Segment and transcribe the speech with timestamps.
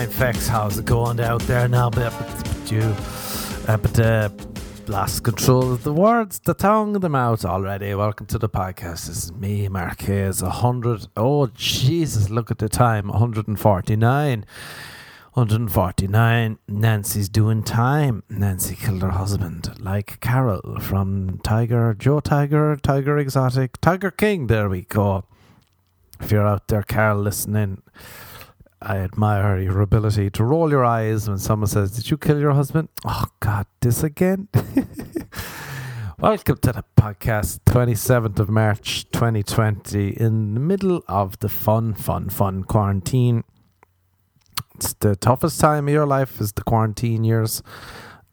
[0.00, 1.90] Mindfex, how's it going out there now?
[1.90, 2.80] But, but you,
[3.68, 4.30] uh, but uh,
[4.86, 7.94] lost control of the words, the tongue, the mouth already.
[7.94, 9.08] Welcome to the podcast.
[9.08, 10.40] This is me, Marquez.
[10.40, 11.06] A hundred.
[11.18, 12.30] Oh Jesus!
[12.30, 13.08] Look at the time.
[13.08, 14.46] One hundred and forty-nine.
[15.34, 16.58] 149.
[16.66, 18.22] Nancy's doing time.
[18.30, 24.46] Nancy killed her husband, like Carol from Tiger, Joe Tiger, Tiger Exotic, Tiger King.
[24.46, 25.24] There we go.
[26.18, 27.82] If you're out there, Carol, listening,
[28.82, 32.52] I admire your ability to roll your eyes when someone says, Did you kill your
[32.52, 32.88] husband?
[33.04, 34.48] Oh, God, this again?
[36.18, 42.30] Welcome to the podcast, 27th of March 2020, in the middle of the fun, fun,
[42.30, 43.44] fun quarantine
[44.80, 47.62] it's the toughest time of your life is the quarantine years.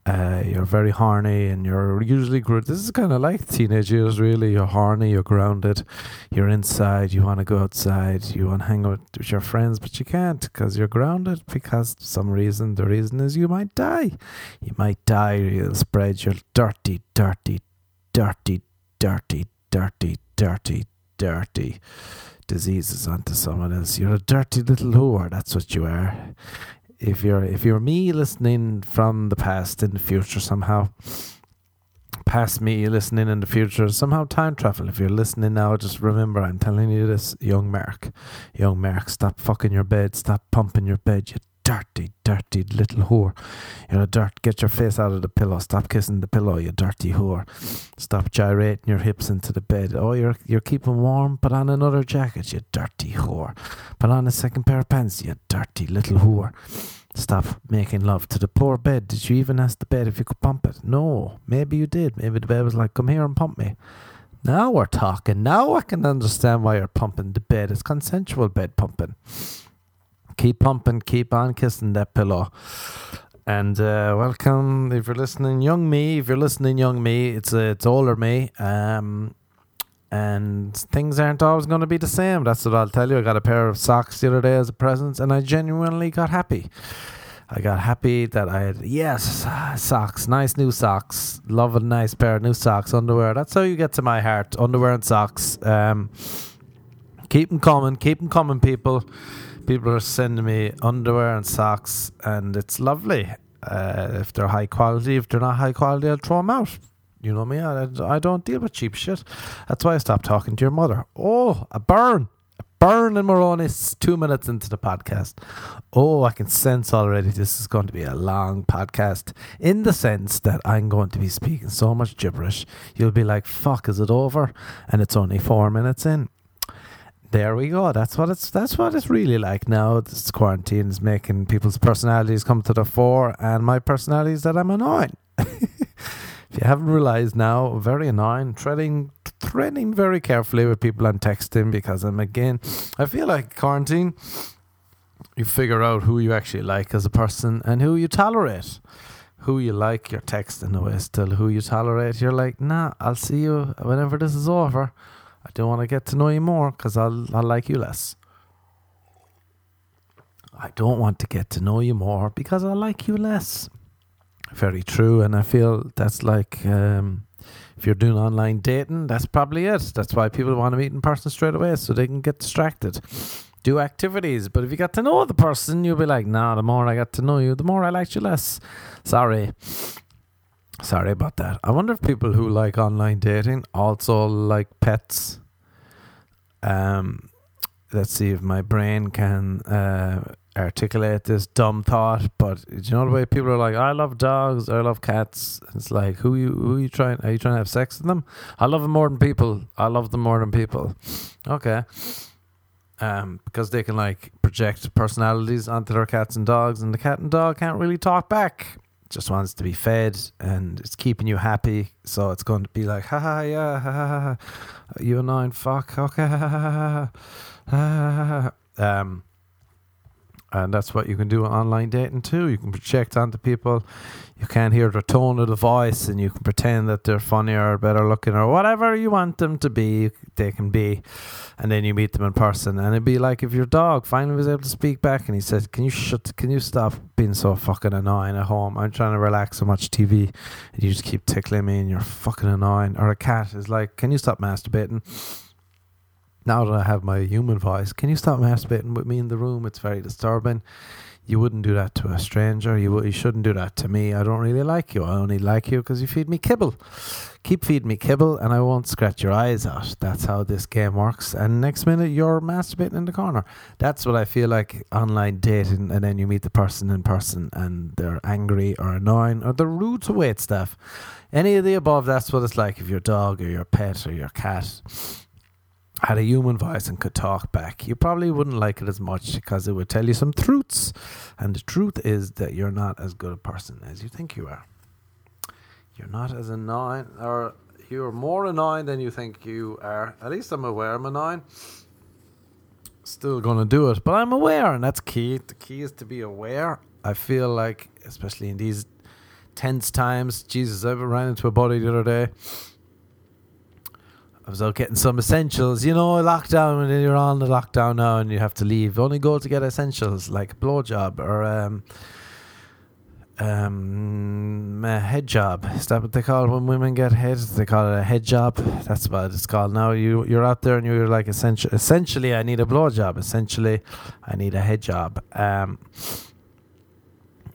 [0.07, 4.21] Uh, you're very horny and you're usually gr- this is kind of like teenage years
[4.21, 5.83] really you're horny you're grounded
[6.31, 9.79] you're inside you want to go outside you want to hang out with your friends
[9.79, 14.11] but you can't because you're grounded because some reason the reason is you might die
[14.61, 17.59] you might die you'll spread your dirty dirty
[18.13, 18.61] dirty
[18.99, 20.85] dirty dirty dirty
[21.17, 21.81] dirty
[22.47, 23.99] diseases onto someone else.
[23.99, 25.29] You're a dirty little whore.
[25.29, 26.33] That's what you are.
[26.99, 30.89] If you're if you're me listening from the past in the future somehow,
[32.25, 34.89] past me listening in the future somehow time travel.
[34.89, 38.09] If you're listening now, just remember I'm telling you this, young Mark,
[38.53, 39.09] young Mark.
[39.09, 40.15] Stop fucking your bed.
[40.15, 41.29] Stop pumping your bed.
[41.29, 41.37] You
[41.67, 43.37] dirty, dirty little whore.
[43.91, 44.41] You're a dirt.
[44.41, 45.59] Get your face out of the pillow.
[45.59, 47.45] Stop kissing the pillow, you dirty whore.
[47.99, 49.93] Stop gyrating your hips into the bed.
[49.93, 51.37] Oh, you're you're keeping warm.
[51.37, 53.53] Put on another jacket, you dirty whore.
[53.99, 56.53] Put on a second pair of pants, you dirty little whore.
[57.15, 59.09] Stop making love to the poor bed.
[59.09, 60.85] Did you even ask the bed if you could pump it?
[60.85, 61.39] No.
[61.47, 62.15] Maybe you did.
[62.15, 63.75] Maybe the bed was like, come here and pump me.
[64.45, 65.43] Now we're talking.
[65.43, 67.71] Now I can understand why you're pumping the bed.
[67.71, 69.15] It's consensual bed pumping
[70.37, 72.51] keep pumping, keep on kissing that pillow.
[73.45, 76.19] And uh, welcome if you're listening, young me.
[76.19, 78.51] If you're listening, young me, it's uh, it's older me.
[78.59, 79.35] Um,
[80.11, 82.43] and things aren't always going to be the same.
[82.43, 83.17] That's what I'll tell you.
[83.17, 86.11] I got a pair of socks the other day as a present, and I genuinely
[86.11, 86.69] got happy.
[87.49, 89.47] I got happy that I had yes
[89.81, 91.41] socks, nice new socks.
[91.47, 93.33] Love a nice pair of new socks, underwear.
[93.33, 94.55] That's how you get to my heart.
[94.59, 95.57] Underwear and socks.
[95.61, 96.09] Um,
[97.29, 99.05] keep them coming, keep them coming, people
[99.67, 103.29] people are sending me underwear and socks, and it's lovely.
[103.61, 106.79] Uh, if they're high quality, if they're not high quality, I'll throw them out.
[107.21, 109.23] You know me, I, I don't deal with cheap shit.
[109.67, 111.05] That's why I stopped talking to your mother.
[111.15, 112.29] Oh, a burn.
[112.59, 113.67] A burn in Moroni.
[113.99, 115.33] two minutes into the podcast.
[115.91, 119.93] Oh, I can sense already this is going to be a long podcast in the
[119.93, 122.65] sense that I'm going to be speaking so much gibberish.
[122.95, 124.53] You'll be like, fuck, is it over?
[124.87, 126.29] And it's only four minutes in.
[127.31, 127.91] There we go.
[127.91, 128.49] That's what it's.
[128.49, 129.99] That's what it's really like now.
[129.99, 134.55] This quarantine is making people's personalities come to the fore, and my personality is that
[134.57, 135.17] I'm annoying.
[135.37, 138.53] if you haven't realized now, very annoying.
[138.53, 139.11] Treading,
[139.41, 142.61] treading very carefully with people I'm texting because I'm again.
[142.97, 144.13] I feel like quarantine.
[145.35, 148.79] You figure out who you actually like as a person and who you tolerate.
[149.41, 151.31] Who you like, you're texting away still.
[151.31, 154.93] Who you tolerate, you're like, nah, I'll see you whenever this is over.
[155.47, 158.17] I don't want to get to know you more because I'll, I'll like you less.
[160.59, 163.69] I don't want to get to know you more because I like you less.
[164.51, 165.21] Very true.
[165.21, 167.27] And I feel that's like um,
[167.77, 169.93] if you're doing online dating, that's probably it.
[169.95, 172.99] That's why people want to meet in person straight away so they can get distracted.
[173.63, 174.49] Do activities.
[174.49, 176.95] But if you get to know the person, you'll be like, nah, the more I
[176.95, 178.59] get to know you, the more I like you less.
[179.05, 179.53] Sorry.
[180.81, 181.59] Sorry about that.
[181.63, 185.39] I wonder if people who like online dating also like pets.
[186.61, 187.29] Um,
[187.91, 192.29] let's see if my brain can uh, articulate this dumb thought.
[192.37, 195.59] But you know the way people are like, I love dogs, I love cats.
[195.73, 197.19] It's like, who you who you trying?
[197.23, 198.23] Are you trying to have sex with them?
[198.59, 199.61] I love them more than people.
[199.77, 200.95] I love them more than people.
[201.47, 201.83] Okay.
[202.99, 207.19] Um, because they can like project personalities onto their cats and dogs, and the cat
[207.19, 208.77] and dog can't really talk back
[209.09, 211.89] just wants to be fed and it's keeping you happy.
[212.03, 214.37] So it's going to be like, ha ha, yeah, ha ha, ha,
[214.99, 217.11] you annoying fuck, okay, ha ha,
[217.69, 218.99] ha, ha.
[218.99, 219.23] Um,
[220.53, 222.47] and that's what you can do online dating too.
[222.47, 223.83] You can project onto people.
[224.39, 227.73] You can't hear their tone of the voice, and you can pretend that they're funnier
[227.73, 230.11] or better looking or whatever you want them to be.
[230.35, 231.01] They can be,
[231.57, 234.35] and then you meet them in person, and it'd be like if your dog finally
[234.35, 236.35] was able to speak back, and he said, "Can you shut?
[236.35, 238.77] Can you stop being so fucking annoying at home?
[238.77, 240.31] I'm trying to relax and watch TV,
[240.73, 243.95] and you just keep tickling me, and you're fucking annoying." Or a cat is like,
[243.95, 245.01] "Can you stop masturbating?"
[246.47, 249.35] Now that I have my human voice, can you stop masturbating with me in the
[249.35, 249.65] room?
[249.65, 250.63] It's very disturbing.
[251.25, 252.77] You wouldn't do that to a stranger.
[252.77, 254.13] You, you shouldn't do that to me.
[254.13, 255.03] I don't really like you.
[255.03, 256.75] I only like you because you feed me kibble.
[257.43, 259.95] Keep feeding me kibble and I won't scratch your eyes out.
[259.99, 261.33] That's how this game works.
[261.33, 263.43] And next minute, you're masturbating in the corner.
[263.77, 265.91] That's what I feel like online dating.
[265.91, 269.67] And then you meet the person in person and they're angry or annoying or they're
[269.67, 270.77] rude to wait staff.
[271.33, 274.13] Any of the above, that's what it's like if your dog or your pet or
[274.13, 274.81] your cat
[276.01, 279.35] had a human voice and could talk back, you probably wouldn't like it as much
[279.35, 280.93] because it would tell you some truths.
[281.39, 284.47] And the truth is that you're not as good a person as you think you
[284.47, 284.65] are.
[285.95, 287.55] You're not as annoying, or
[287.89, 290.15] you're more annoying than you think you are.
[290.21, 291.41] At least I'm aware I'm annoying.
[293.03, 295.39] Still gonna do it, but I'm aware, and that's key.
[295.39, 296.79] The key is to be aware.
[297.03, 298.85] I feel like, especially in these
[299.55, 302.31] tense times, Jesus, I ran into a body the other day
[304.47, 305.83] I was out getting some essentials.
[305.83, 308.97] You know, lockdown, and you're on the lockdown now and you have to leave.
[308.97, 311.83] Only go to get essentials like a blowjob or um,
[313.39, 315.69] um, a head job.
[315.75, 317.39] Is that what they call it when women get head?
[317.39, 318.55] They call it a head job.
[318.55, 319.91] That's what it's called now.
[319.91, 323.17] You you're out there and you're like essentially, essentially, I need a blowjob.
[323.17, 323.81] Essentially,
[324.23, 325.21] I need a head job.
[325.33, 325.77] Um,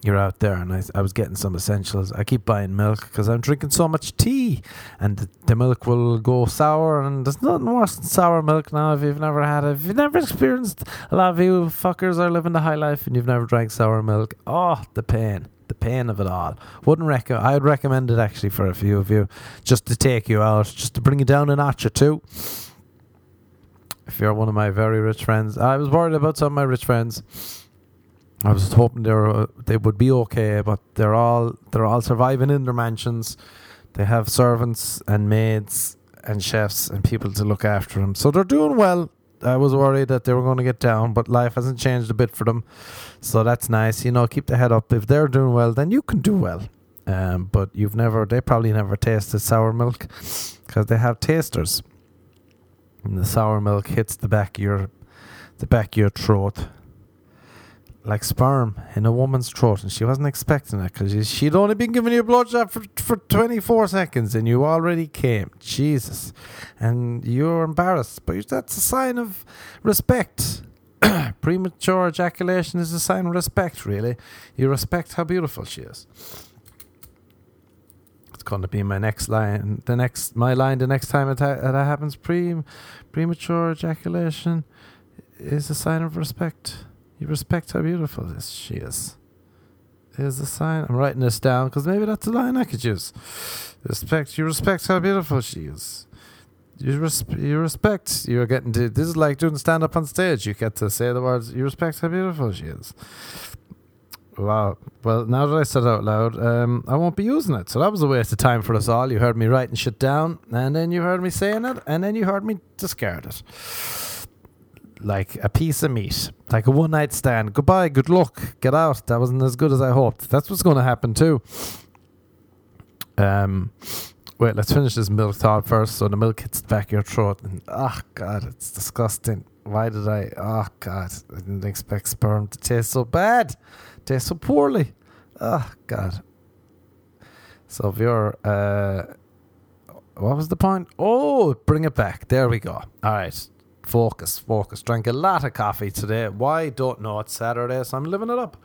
[0.04, 2.10] you're out there and I, I was getting some essentials.
[2.12, 4.60] I keep buying milk because I'm drinking so much tea
[4.98, 8.94] and the, the, milk will go sour and there's nothing worse than sour milk now
[8.94, 9.72] if you've never had it.
[9.72, 13.14] If you've never experienced, a lot of you fuckers are living the high life and
[13.14, 14.34] you've never drank sour milk.
[14.44, 15.46] Oh, the pain.
[15.68, 16.58] The pain of it all.
[16.84, 17.46] Wouldn't recommend.
[17.46, 19.28] I would recommend it actually for a few of you,
[19.64, 22.20] just to take you out, just to bring you down a notch or two.
[24.06, 26.64] If you're one of my very rich friends, I was worried about some of my
[26.64, 27.22] rich friends
[28.44, 32.50] I was hoping they were, they would be okay, but they're all they're all surviving
[32.50, 33.36] in their mansions.
[33.92, 38.44] They have servants and maids and chefs and people to look after them, so they're
[38.44, 39.10] doing well.
[39.42, 42.14] I was worried that they were going to get down, but life hasn't changed a
[42.14, 42.64] bit for them,
[43.20, 44.04] so that's nice.
[44.04, 44.92] You know, keep the head up.
[44.92, 46.62] If they're doing well, then you can do well.
[47.06, 50.06] Um, but you've never, they probably never tasted sour milk
[50.66, 51.82] because they have tasters,
[53.04, 54.90] and the sour milk hits the back of your,
[55.58, 56.68] the back of your throat
[58.04, 61.92] like sperm in a woman's throat, and she wasn't expecting it because she'd only been
[61.92, 65.50] giving you a blowjob for, for 24 seconds and you already came.
[65.60, 66.32] Jesus.
[66.80, 69.44] And you're embarrassed, but that's a sign of
[69.82, 70.62] respect.
[71.40, 74.16] Premature ejaculation is a sign of respect, really.
[74.56, 76.06] You respect how beautiful she is.
[78.34, 79.82] It's going to be my next line.
[79.84, 82.56] The next, my line, the next time it ha- that happens, pre,
[83.12, 84.64] premature ejaculation
[85.38, 86.84] is a sign of respect.
[87.22, 89.16] You respect how beautiful this she is.
[90.16, 90.86] Here's the sign.
[90.88, 93.12] I'm writing this down because maybe that's a line I could use.
[93.84, 94.36] Respect.
[94.36, 96.08] You respect how beautiful she is.
[96.78, 98.26] You, res- you respect.
[98.26, 98.88] You're getting to.
[98.88, 100.48] This is like doing stand up on stage.
[100.48, 101.52] You get to say the words.
[101.52, 102.92] You respect how beautiful she is.
[104.36, 104.78] Wow.
[105.04, 107.70] Well, now that I said it out loud, um, I won't be using it.
[107.70, 109.12] So that was a waste of time for us all.
[109.12, 112.16] You heard me writing shit down, and then you heard me saying it, and then
[112.16, 113.42] you heard me discard it
[115.04, 117.52] like a piece of meat, like a one night stand.
[117.52, 119.06] Goodbye, good luck, get out.
[119.06, 120.30] That wasn't as good as I hoped.
[120.30, 121.42] That's what's going to happen too.
[123.18, 123.72] Um,
[124.38, 125.96] wait, let's finish this milk thought first.
[125.96, 129.44] So the milk hits the back of your throat, and oh god, it's disgusting.
[129.64, 130.32] Why did I?
[130.36, 133.54] Oh god, I didn't expect sperm to taste so bad,
[134.04, 134.94] taste so poorly.
[135.40, 136.22] Oh god.
[137.68, 139.14] So if you're, uh,
[140.18, 140.88] what was the point?
[140.98, 142.28] Oh, bring it back.
[142.28, 142.72] There we go.
[142.72, 143.48] All right.
[143.84, 144.82] Focus, focus.
[144.82, 146.28] Drank a lot of coffee today.
[146.28, 146.70] Why?
[146.70, 147.20] Don't know.
[147.20, 148.56] It's Saturday, so I'm living it up.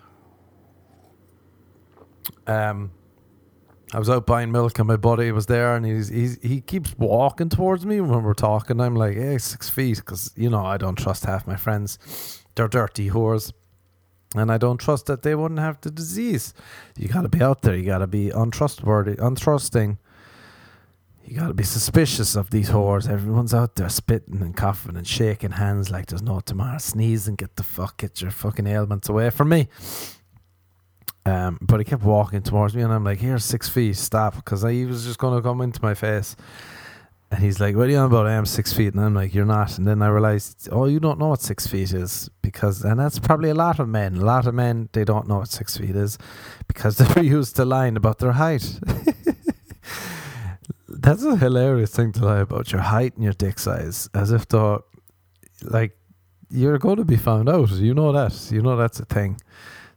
[2.46, 2.92] Um,
[3.94, 6.94] I was out buying milk and my buddy was there and he's, he's he keeps
[6.98, 8.82] walking towards me when we're talking.
[8.82, 12.44] I'm like, hey, six feet, because you know I don't trust half my friends.
[12.56, 13.54] They're dirty whores,
[14.36, 16.54] and I don't trust that they wouldn't have the disease.
[16.98, 17.78] You got to be out there.
[17.78, 20.00] You got to be untrustworthy, untrusting
[21.28, 23.10] you got to be suspicious of these whores.
[23.10, 26.78] Everyone's out there spitting and coughing and shaking hands like there's no tomorrow.
[26.78, 29.68] Sneeze and get the fuck, get your fucking ailments away from me.
[31.26, 34.64] Um, but he kept walking towards me, and I'm like, "Here, six feet, stop," because
[34.64, 36.38] he was just going to come into my face.
[37.30, 38.28] And he's like, "What are you on about?
[38.28, 41.02] I am six feet," and I'm like, "You're not." And then I realized, "Oh, you
[41.02, 44.16] don't know what six feet is because," and that's probably a lot of men.
[44.16, 46.18] A lot of men they don't know what six feet is
[46.70, 48.80] because they're used to lying about their height.
[51.08, 54.46] That's a hilarious thing to lie about your height and your dick size, as if
[54.50, 54.84] though,
[55.62, 55.98] like,
[56.50, 57.72] you're going to be found out.
[57.72, 58.52] You know that.
[58.52, 59.40] You know that's a thing.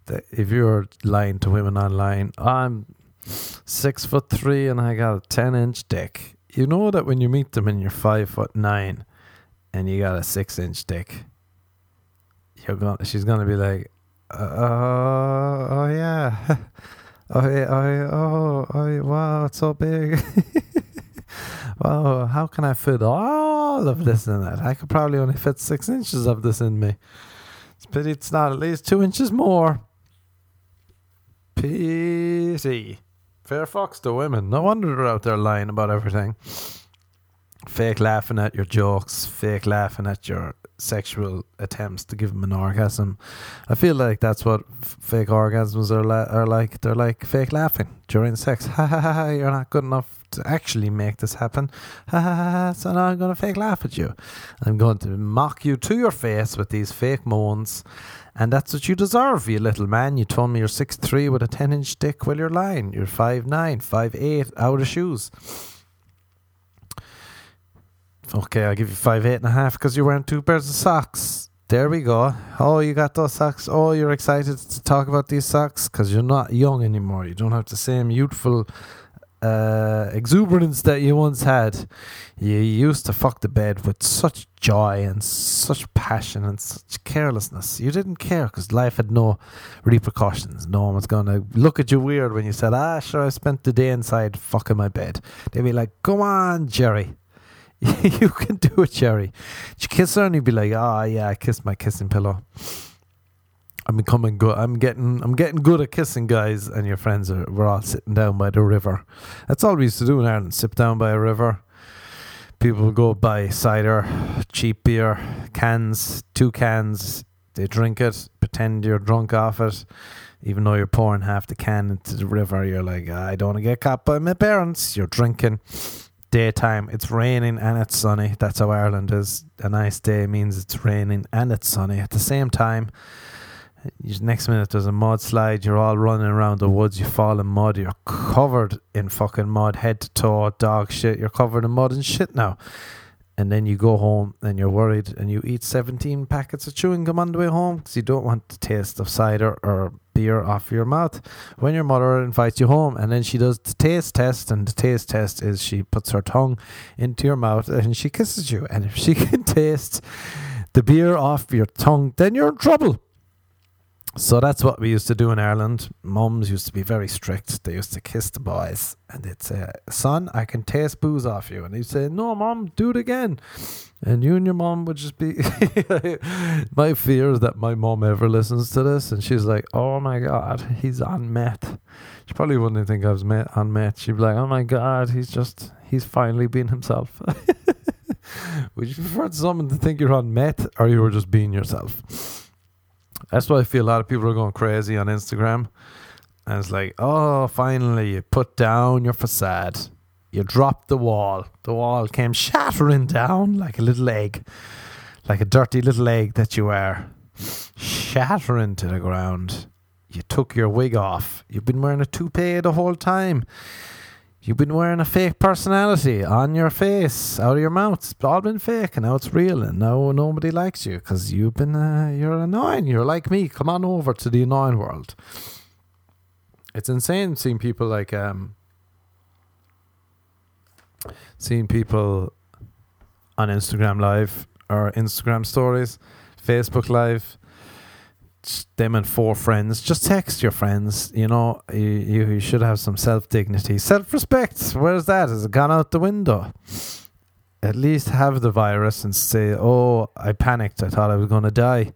[0.06, 2.86] That if you're lying to women online, I'm
[3.24, 6.36] six foot three and I got a ten inch dick.
[6.54, 9.04] You know that when you meet them and you're five foot nine,
[9.72, 11.24] and you got a six inch dick,
[12.68, 12.98] you're going.
[13.02, 13.90] She's gonna be like,
[14.30, 16.56] uh, oh yeah,
[17.30, 20.22] oh yeah, oh, oh, oh wow, it's so big.
[21.80, 24.58] wow, how can I fit all of this in it?
[24.60, 26.96] I could probably only fit six inches of this in me.
[27.76, 29.80] It's pity it's not at least two inches more.
[31.54, 32.99] Pity.
[33.44, 34.49] Fair fox to women.
[34.50, 36.37] No wonder they're out there lying about everything.
[37.68, 42.52] Fake laughing at your jokes, fake laughing at your sexual attempts to give them an
[42.52, 43.18] orgasm.
[43.68, 46.80] I feel like that's what f- fake orgasms are, la- are like.
[46.80, 48.66] They're like fake laughing during sex.
[48.76, 51.70] Ha ha ha, you're not good enough to actually make this happen.
[52.08, 54.14] Ha ha ha, ha so now I'm going to fake laugh at you.
[54.64, 57.84] I'm going to mock you to your face with these fake moans.
[58.34, 60.16] And that's what you deserve, you little man.
[60.16, 62.92] You told me you're six three with a 10 inch dick while you're lying.
[62.92, 65.30] You're five nine, five eight, out of shoes.
[68.32, 70.75] Okay, I'll give you five eight and a half because you're wearing two pairs of
[70.76, 71.50] socks.
[71.68, 72.34] There we go.
[72.58, 73.68] Oh, you got those socks.
[73.70, 77.26] Oh, you're excited to talk about these socks because you're not young anymore.
[77.26, 78.66] You don't have the same youthful
[79.42, 81.87] uh, exuberance that you once had.
[82.38, 87.80] You used to fuck the bed with such joy and such passion and such carelessness.
[87.80, 89.38] You didn't care because life had no
[89.85, 90.66] repercussions.
[90.66, 93.28] No one was going to look at you weird when you said, ah, sure, I
[93.30, 95.20] spent the day inside fucking my bed.
[95.52, 97.16] They'd be like, come on, Jerry.
[97.80, 99.32] you can do it, Jerry.
[99.78, 102.42] You kiss her and you'd be like, oh, yeah, I kissed my kissing pillow.
[103.90, 104.56] I'm becoming good.
[104.56, 107.44] I'm getting I'm getting good at kissing guys, and your friends are.
[107.50, 109.04] We're all sitting down by the river.
[109.49, 110.54] That's all we used to do in Ireland.
[110.54, 111.61] Sit down by a river.
[112.61, 114.06] People go buy cider,
[114.52, 115.18] cheap beer,
[115.54, 117.25] cans, two cans.
[117.54, 119.85] They drink it, pretend you're drunk off it,
[120.40, 122.64] even though you're pouring half the can into the river.
[122.64, 124.97] You're like, I don't want to get caught by my parents.
[124.97, 125.59] You're drinking.
[126.30, 128.37] Daytime, it's raining and it's sunny.
[128.38, 129.44] That's how Ireland is.
[129.59, 132.92] A nice day means it's raining and it's sunny at the same time
[134.20, 137.76] next minute there's a mudslide, you're all running around the woods, you fall in mud,
[137.78, 142.04] you're covered in fucking mud, head to toe, dog shit, you're covered in mud and
[142.04, 142.58] shit now.
[143.38, 147.04] And then you go home and you're worried and you eat 17 packets of chewing
[147.04, 150.42] gum on the way home because you don't want the taste of cider or beer
[150.42, 151.26] off your mouth
[151.58, 152.99] when your mother invites you home.
[152.99, 156.20] And then she does the taste test, and the taste test is she puts her
[156.20, 156.58] tongue
[156.99, 158.66] into your mouth and she kisses you.
[158.68, 160.02] And if she can taste
[160.75, 163.00] the beer off your tongue, then you're in trouble
[164.16, 165.88] so that's what we used to do in Ireland.
[166.02, 167.62] Mums used to be very strict.
[167.62, 171.48] They used to kiss the boys and they'd say, Son, I can taste booze off
[171.48, 171.64] you.
[171.64, 173.38] And he'd say, No, mom, do it again.
[174.02, 175.34] And you and your mom would just be.
[176.76, 180.18] my fear is that my mom ever listens to this and she's like, Oh my
[180.18, 181.78] God, he's on meth.
[182.26, 184.00] She probably wouldn't even think I was met, on meth.
[184.00, 187.22] She'd be like, Oh my God, he's just, he's finally being himself.
[188.74, 192.39] would you prefer someone to think you're on meth or you were just being yourself?
[193.30, 195.68] That's why I feel a lot of people are going crazy on Instagram.
[196.46, 199.78] And it's like, oh, finally, you put down your facade.
[200.32, 201.46] You dropped the wall.
[201.62, 204.46] The wall came shattering down like a little egg,
[205.28, 207.10] like a dirty little egg that you are,
[207.76, 209.66] shattering to the ground.
[210.08, 211.44] You took your wig off.
[211.49, 213.44] You've been wearing a toupee the whole time.
[214.42, 217.99] You've been wearing a fake personality on your face, out of your mouth.
[217.99, 221.54] It's all been fake, and now it's real, and now nobody likes you because you've
[221.54, 222.87] been uh, you're annoying.
[222.87, 223.49] You're like me.
[223.49, 225.14] Come on over to the annoying world.
[226.75, 228.54] It's insane seeing people like um,
[231.37, 232.32] seeing people
[233.37, 235.99] on Instagram Live or Instagram Stories,
[236.42, 237.37] Facebook Live
[238.76, 239.82] them and four friends.
[239.82, 241.12] Just text your friends.
[241.14, 244.73] You know, you, you should have some self dignity, self respect.
[244.73, 245.28] Where's that?
[245.28, 246.52] Has it gone out the window?
[247.62, 250.82] At least have the virus and say, "Oh, I panicked.
[250.82, 251.92] I thought I was going to die.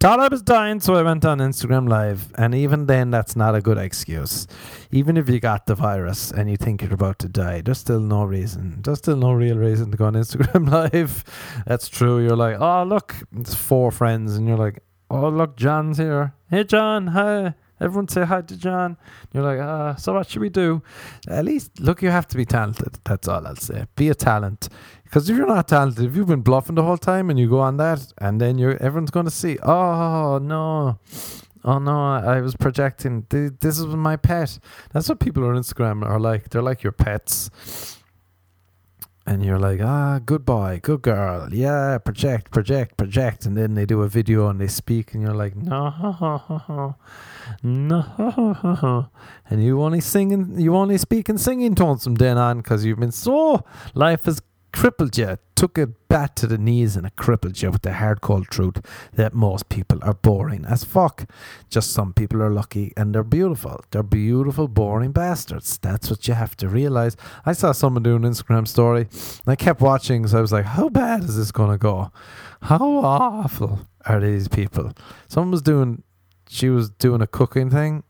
[0.00, 3.54] Thought I was dying, so I went on Instagram Live." And even then, that's not
[3.54, 4.48] a good excuse.
[4.90, 8.00] Even if you got the virus and you think you're about to die, there's still
[8.00, 8.82] no reason.
[8.82, 11.22] There's still no real reason to go on Instagram Live.
[11.64, 12.18] That's true.
[12.18, 14.80] You're like, "Oh, look, it's four friends," and you're like,
[15.10, 16.34] oh look, John's here.
[16.50, 17.54] Hey John, hi.
[17.80, 18.96] Everyone say hi to John.
[19.32, 20.82] You're like, ah, so what should we do?
[21.26, 22.98] At least, look, you have to be talented.
[23.04, 23.86] That's all I'll say.
[23.96, 24.68] Be a talent.
[25.02, 27.60] Because if you're not talented, if you've been bluffing the whole time and you go
[27.60, 30.98] on that, and then you're everyone's going to see, oh no,
[31.64, 33.26] oh no, I was projecting.
[33.28, 34.58] This is my pet.
[34.92, 36.50] That's what people on Instagram are like.
[36.50, 37.50] They're like your pets
[39.26, 43.86] and you're like, ah, good boy, good girl, yeah, project, project, project, and then they
[43.86, 46.94] do a video and they speak, and you're like, no,
[47.62, 49.08] no,
[49.48, 52.84] and you only sing, in, you only speak in singing tones from then on because
[52.84, 53.64] you've been so
[53.94, 54.42] life has
[54.74, 58.20] crippled you, took it back to the knees, and it crippled you with the hard
[58.20, 58.80] cold truth
[59.12, 61.30] that most people are boring as fuck.
[61.70, 63.84] Just some people are lucky and they're beautiful.
[63.92, 65.78] They're beautiful, boring bastards.
[65.78, 67.16] That's what you have to realize.
[67.46, 70.64] I saw someone do an Instagram story, and I kept watching so I was like,
[70.64, 72.10] how bad is this going to go?
[72.62, 74.92] How awful are these people?
[75.28, 76.02] Someone was doing,
[76.48, 78.02] she was doing a cooking thing,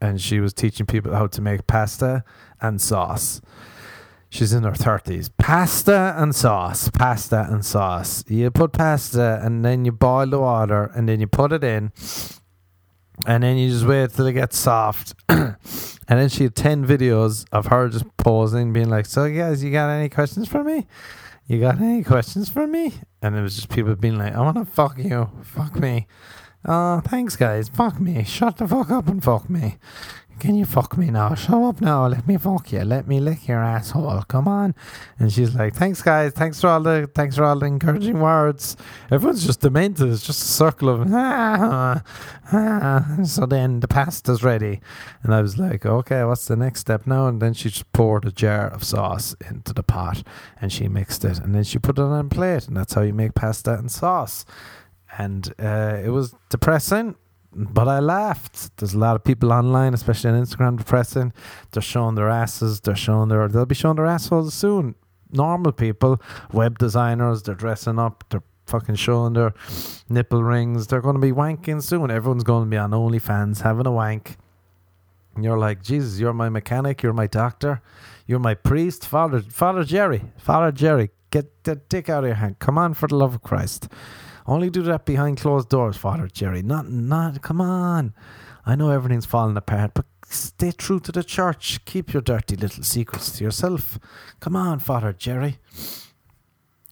[0.00, 2.24] and she was teaching people how to make pasta
[2.62, 3.42] and sauce.
[4.28, 5.30] She's in her 30s.
[5.38, 6.90] Pasta and sauce.
[6.90, 8.24] Pasta and sauce.
[8.28, 11.92] You put pasta and then you boil the water and then you put it in.
[13.26, 15.14] And then you just wait till it gets soft.
[15.28, 15.56] and
[16.06, 19.88] then she had 10 videos of her just posing, being like, So, guys, you got
[19.88, 20.86] any questions for me?
[21.46, 22.94] You got any questions for me?
[23.22, 25.30] And it was just people being like, I want to fuck you.
[25.42, 26.06] Fuck me.
[26.64, 27.68] Oh, thanks, guys.
[27.68, 28.24] Fuck me.
[28.24, 29.78] Shut the fuck up and fuck me.
[30.38, 31.34] Can you fuck me now?
[31.34, 32.06] Show up now.
[32.06, 32.80] Let me fuck you.
[32.80, 34.22] Let me lick your asshole.
[34.28, 34.74] Come on.
[35.18, 36.32] And she's like, Thanks, guys.
[36.32, 38.76] Thanks for all the thanks for all the encouraging words.
[39.10, 40.12] Everyone's just demented.
[40.12, 42.02] It's just a circle of ah,
[42.52, 43.16] ah.
[43.24, 44.80] So then the pasta's ready.
[45.22, 47.28] And I was like, Okay, what's the next step now?
[47.28, 50.22] And then she just poured a jar of sauce into the pot
[50.60, 51.38] and she mixed it.
[51.38, 52.68] And then she put it on a plate.
[52.68, 54.44] And that's how you make pasta and sauce.
[55.18, 57.14] And uh, it was depressing
[57.56, 58.76] but I laughed.
[58.76, 61.32] There's a lot of people online, especially on Instagram, depressing.
[61.72, 62.80] They're showing their asses.
[62.80, 63.48] They're showing their.
[63.48, 64.94] They'll be showing their assholes soon.
[65.32, 66.20] Normal people,
[66.52, 68.24] web designers, they're dressing up.
[68.28, 69.54] They're fucking showing their
[70.08, 70.86] nipple rings.
[70.86, 72.10] They're going to be wanking soon.
[72.10, 74.36] Everyone's going to be on OnlyFans having a wank.
[75.34, 77.02] And you're like, Jesus, you're my mechanic.
[77.02, 77.80] You're my doctor.
[78.26, 79.06] You're my priest.
[79.06, 80.24] Father, Father Jerry.
[80.36, 82.58] Father Jerry, get the dick out of your hand.
[82.58, 83.88] Come on, for the love of Christ.
[84.46, 86.62] Only do that behind closed doors, Father Jerry.
[86.62, 88.14] Not, not, come on.
[88.64, 91.84] I know everything's falling apart, but stay true to the church.
[91.84, 93.98] Keep your dirty little secrets to yourself.
[94.40, 95.58] Come on, Father Jerry.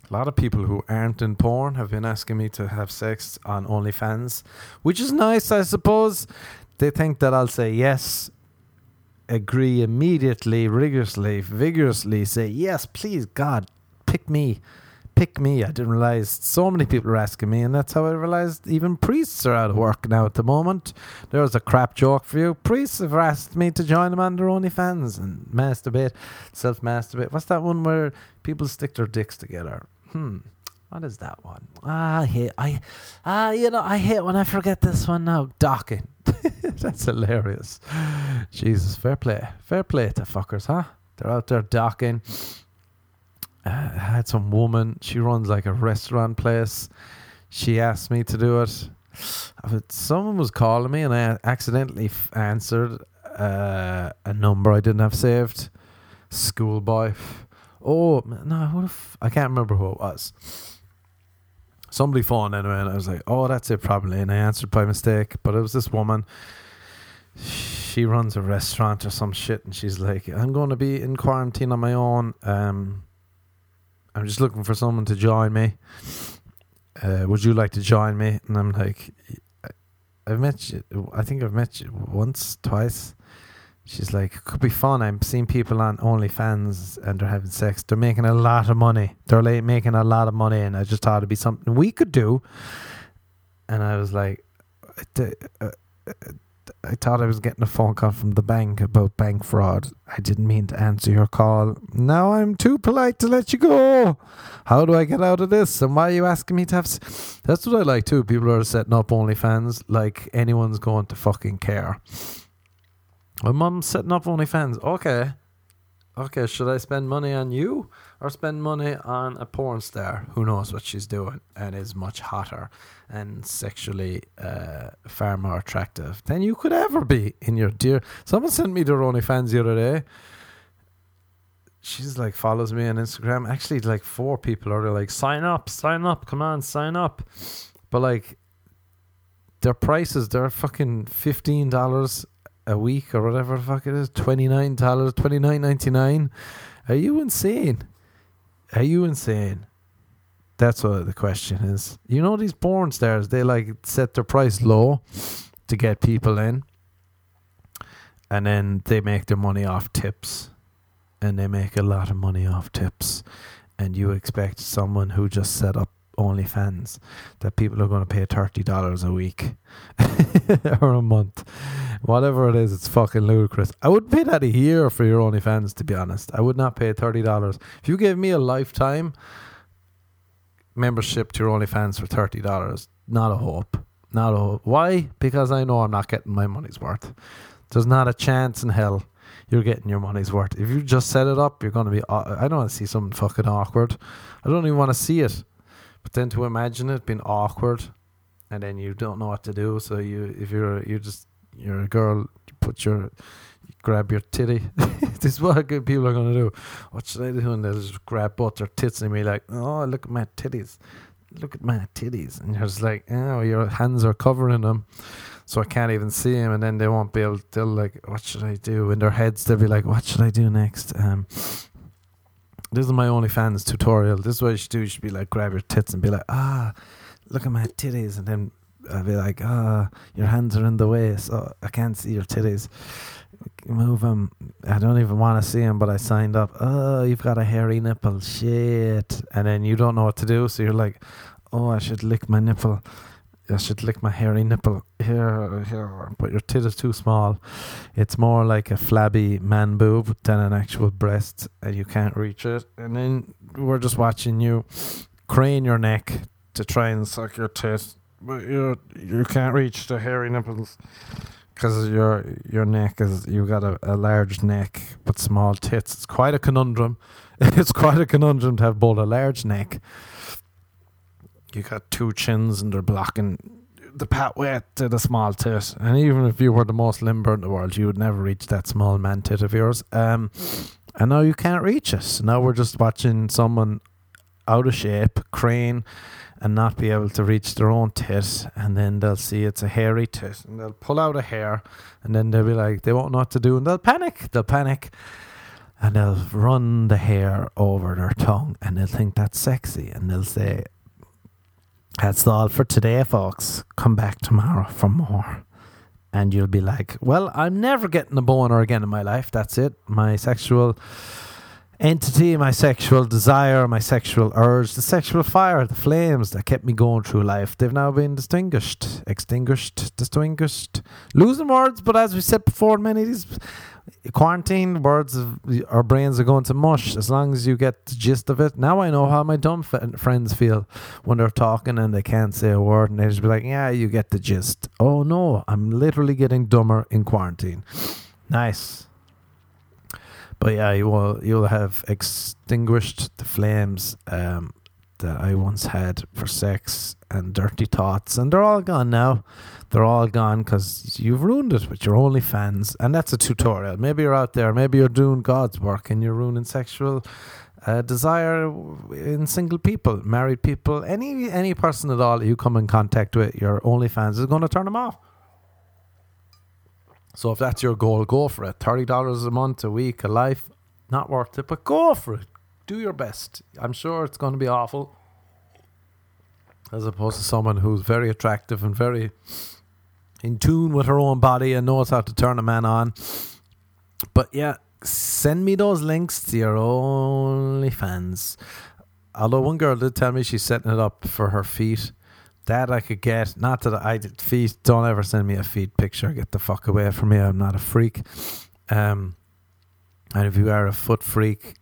[0.09, 3.39] A lot of people who aren't in porn have been asking me to have sex
[3.45, 4.43] on OnlyFans,
[4.83, 6.27] which is nice, I suppose.
[6.79, 8.31] They think that I'll say yes,
[9.29, 13.71] agree immediately, rigorously, vigorously, say, yes, please, God,
[14.07, 14.61] pick me
[15.15, 15.65] pick me.
[15.65, 18.97] I didn't realize so many people are asking me, and that's how I realized even
[18.97, 20.93] priests are out of work now at the moment.
[21.31, 22.55] There was a crap joke for you.
[22.55, 26.13] Priests have asked me to join them on their OnlyFans and masturbate,
[26.53, 27.33] self masturbate.
[27.33, 29.87] What's that one where people stick their dicks together?
[30.11, 30.39] Hmm.
[30.91, 31.67] What is that one?
[31.83, 32.81] Ah, I hate I
[33.25, 35.49] ah, you know, I hate when I forget this one now.
[35.59, 36.07] Docking.
[36.63, 37.81] That's hilarious.
[38.53, 39.49] Jesus, fair play.
[39.65, 40.85] Fair play to fuckers, huh?
[41.17, 42.23] They're out there docking
[43.65, 44.99] uh, had some woman.
[45.01, 46.89] She runs like a restaurant place.
[47.49, 48.91] She asked me to do it.
[49.89, 53.03] Someone was calling me, and I accidentally f- answered
[53.39, 55.71] uh, a number I didn't have saved.
[56.31, 57.15] Schoolboy.
[57.83, 60.33] Oh no, who the I can't remember who it was.
[61.91, 64.85] Somebody phoned anyway, and I was like, "Oh, that's it, probably." And I answered by
[64.85, 66.25] mistake, but it was this woman.
[67.37, 71.17] She runs a restaurant or some shit, and she's like, "I'm going to be in
[71.17, 73.05] quarantine on my own." Um,
[74.15, 75.75] I'm just looking for someone to join me.
[77.03, 78.39] Uh, would you like to join me?
[78.47, 79.13] And I'm like,
[80.27, 80.85] I've met you.
[81.13, 83.15] I think I've met you once, twice.
[83.85, 85.03] She's like, could be fun.
[85.03, 87.83] I'm seeing people on OnlyFans and they're having sex.
[87.83, 89.17] They're making a lot of money.
[89.27, 91.93] They're like making a lot of money, and I just thought it'd be something we
[91.93, 92.41] could do.
[93.69, 94.45] And I was like,
[96.83, 99.89] I thought I was getting a phone call from the bank about bank fraud.
[100.07, 101.77] I didn't mean to answer your call.
[101.93, 104.19] Now I'm too polite to let you go.
[104.67, 105.83] How do I get out of this?
[105.83, 106.87] And why are you asking me to have.
[106.87, 107.41] S-?
[107.45, 108.25] That's what I like too.
[108.25, 112.01] People are setting up OnlyFans like anyone's going to fucking care.
[113.43, 114.83] My mum's setting up OnlyFans.
[114.83, 115.33] Okay.
[116.17, 117.91] Okay, should I spend money on you
[118.25, 122.21] or spend money on a porn star who knows what she's doing and is much
[122.21, 122.71] hotter
[123.11, 128.03] and sexually uh, far more attractive than you could ever be in your dear?
[128.25, 130.07] Someone sent me their OnlyFans the other day.
[131.83, 133.47] She's like follows me on Instagram.
[133.47, 137.29] Actually, like four people are like sign up, sign up, come on, sign up.
[137.91, 138.39] But like
[139.61, 142.25] their prices, they're fucking fifteen dollars
[142.67, 146.31] a week or whatever the fuck it is, twenty nine dollars, twenty nine ninety nine.
[146.89, 147.83] Are you insane?
[148.75, 149.67] Are you insane?
[150.57, 151.99] That's what the question is.
[152.07, 155.03] You know these porn stars, they like set their price low
[155.69, 156.63] to get people in.
[158.31, 160.51] And then they make their money off tips.
[161.23, 163.23] And they make a lot of money off tips.
[163.79, 166.99] And you expect someone who just set up OnlyFans
[167.41, 169.55] that people are going to pay thirty dollars a week
[170.81, 171.45] or a month
[172.05, 173.73] Whatever it is, it's fucking ludicrous.
[173.81, 176.31] I would pay that a year for your OnlyFans, to be honest.
[176.35, 177.59] I would not pay thirty dollars.
[177.83, 179.15] If you gave me a lifetime
[180.75, 183.79] membership to your OnlyFans for thirty dollars, not a hope.
[184.13, 184.61] Not a hope.
[184.65, 185.09] Why?
[185.19, 187.15] Because I know I'm not getting my money's worth.
[187.71, 189.05] There's not a chance in hell
[189.49, 190.61] you're getting your money's worth.
[190.61, 192.03] If you just set it up, you're going to be.
[192.09, 193.97] I don't want to see something fucking awkward.
[194.45, 195.43] I don't even want to see it.
[196.03, 197.83] But then to imagine it being awkward,
[198.51, 199.81] and then you don't know what to do.
[199.81, 203.03] So you, if you're you just you're a girl, you put your
[203.67, 204.63] you grab your titty.
[204.77, 206.53] this is what good people are to do.
[206.91, 207.53] What should I do?
[207.53, 210.79] And they'll just grab both their tits and be like, "Oh, look at my titties."
[211.41, 214.87] Look at my titties, and you're just like, oh, your hands are covering them
[215.47, 216.53] so I can't even see him.
[216.53, 217.41] And then they won't be able.
[217.51, 218.91] They'll like, what should I do?
[218.91, 220.93] In their heads, they'll be like, what should I do next?
[220.99, 221.27] Um,
[222.73, 224.17] this is my OnlyFans tutorial.
[224.17, 224.81] This is what you should do.
[224.81, 226.73] You should be like, grab your tits and be like, ah,
[227.29, 228.51] look at my titties, and then
[228.91, 232.25] I'll be like, ah, your hands are in the way, so I can't see your
[232.25, 232.69] titties.
[233.67, 234.31] Move them.
[234.67, 236.51] I don't even want to see them, but I signed up.
[236.61, 238.21] Oh, you've got a hairy nipple.
[238.21, 239.23] Shit.
[239.33, 241.03] And then you don't know what to do, so you're like,
[241.53, 242.83] oh, I should lick my nipple.
[243.51, 247.39] I should lick my hairy nipple here, here, but your tit is too small.
[247.95, 252.47] It's more like a flabby man boob than an actual breast, and you can't reach
[252.47, 252.65] it.
[252.79, 254.65] And then we're just watching you
[255.27, 256.23] crane your neck
[256.55, 260.79] to try and suck your tit, but you you can't reach the hairy nipples
[261.55, 265.95] because your your neck is you've got a, a large neck but small tits.
[265.95, 266.97] It's quite a conundrum.
[267.41, 269.81] it's quite a conundrum to have both a large neck
[271.55, 273.39] you got two chins and they're blocking
[273.95, 275.75] the pathway to the small tit.
[275.79, 278.47] And even if you were the most limber in the world, you would never reach
[278.49, 279.85] that small man tit of yours.
[279.93, 280.31] Um,
[280.97, 282.21] and now you can't reach it.
[282.23, 283.81] Now we're just watching someone
[284.49, 285.85] out of shape, crane,
[286.41, 288.47] and not be able to reach their own tit.
[288.55, 291.63] And then they'll see it's a hairy tit and they'll pull out a hair
[292.03, 294.31] and then they'll be like, they won't know what to do and they'll panic.
[294.33, 294.91] They'll panic
[295.81, 300.25] and they'll run the hair over their tongue and they'll think that's sexy and they'll
[300.25, 300.65] say,
[302.01, 303.65] that's all for today, folks.
[303.77, 305.45] Come back tomorrow for more.
[306.13, 309.31] And you'll be like, well, I'm never getting a boner again in my life.
[309.31, 309.75] That's it.
[309.89, 310.79] My sexual
[311.85, 316.73] entity, my sexual desire, my sexual urge, the sexual fire, the flames that kept me
[316.73, 320.81] going through life, they've now been distinguished, extinguished, distinguished.
[321.15, 323.27] Losing words, but as we said before, many of these
[324.13, 327.95] quarantine words of, our brains are going to mush as long as you get the
[327.95, 328.57] gist of it.
[328.57, 330.67] Now i know how my dumb f- friends feel
[331.05, 333.69] when they're talking and they can't say a word and they just be like yeah
[333.69, 334.69] you get the gist.
[334.81, 337.63] Oh no i'm literally getting dumber in quarantine.
[338.31, 338.87] Nice
[340.45, 344.53] but yeah you will you'll have extinguished the flames um,
[344.99, 349.25] that i once had for sex and dirty thoughts and they're all gone now
[349.75, 352.77] they're all gone because you've ruined it with your OnlyFans.
[352.79, 353.77] And that's a tutorial.
[353.77, 357.05] Maybe you're out there, maybe you're doing God's work and you're ruining sexual
[357.67, 358.45] uh, desire
[358.93, 363.35] in single people, married people, any any person at all you come in contact with,
[363.35, 364.97] your OnlyFans is going to turn them off.
[367.15, 368.57] So if that's your goal, go for it.
[368.61, 370.49] Thirty dollars a month, a week, a life,
[370.91, 372.27] not worth it, but go for it.
[372.67, 373.43] Do your best.
[373.59, 374.97] I'm sure it's going to be awful,
[376.73, 379.11] as opposed to someone who's very attractive and very
[380.23, 382.95] in tune with her own body and knows how to turn a man on.
[384.15, 388.37] But yeah, send me those links to your OnlyFans.
[389.15, 391.93] Although one girl did tell me she's setting it up for her feet.
[392.47, 393.41] That I could get.
[393.41, 394.57] Not that I feet.
[394.63, 396.13] Don't ever send me a feet picture.
[396.13, 397.19] Get the fuck away from me.
[397.19, 398.03] I'm not a freak.
[398.69, 399.17] Um,
[400.15, 401.55] and if you are a foot freak,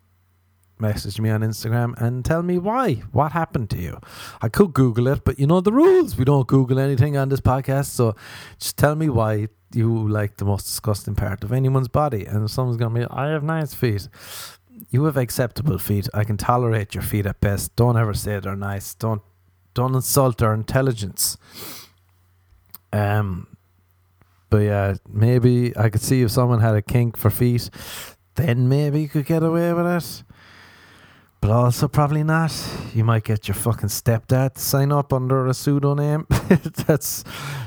[0.79, 2.95] message me on Instagram and tell me why.
[3.13, 3.99] What happened to you?
[4.43, 6.17] I could Google it, but you know the rules.
[6.17, 7.87] We don't Google anything on this podcast.
[7.87, 8.15] So
[8.59, 12.27] just tell me why you like the most disgusting part of anyone's body.
[12.27, 14.09] And someone's going to be, I have nice feet.
[14.91, 16.09] You have acceptable feet.
[16.13, 17.77] I can tolerate your feet at best.
[17.77, 18.95] Don't ever say they're nice.
[18.95, 19.23] Don't
[19.75, 21.37] don't insult our intelligence.
[22.93, 23.47] Um,
[24.51, 27.71] but yeah, maybe I could see if someone had a kink for feet,
[28.35, 30.25] then maybe you could get away with it
[31.43, 32.53] but also probably not.
[32.95, 36.25] You might get your fucking stepdad to sign up under a pseudonym.
[36.87, 37.25] That's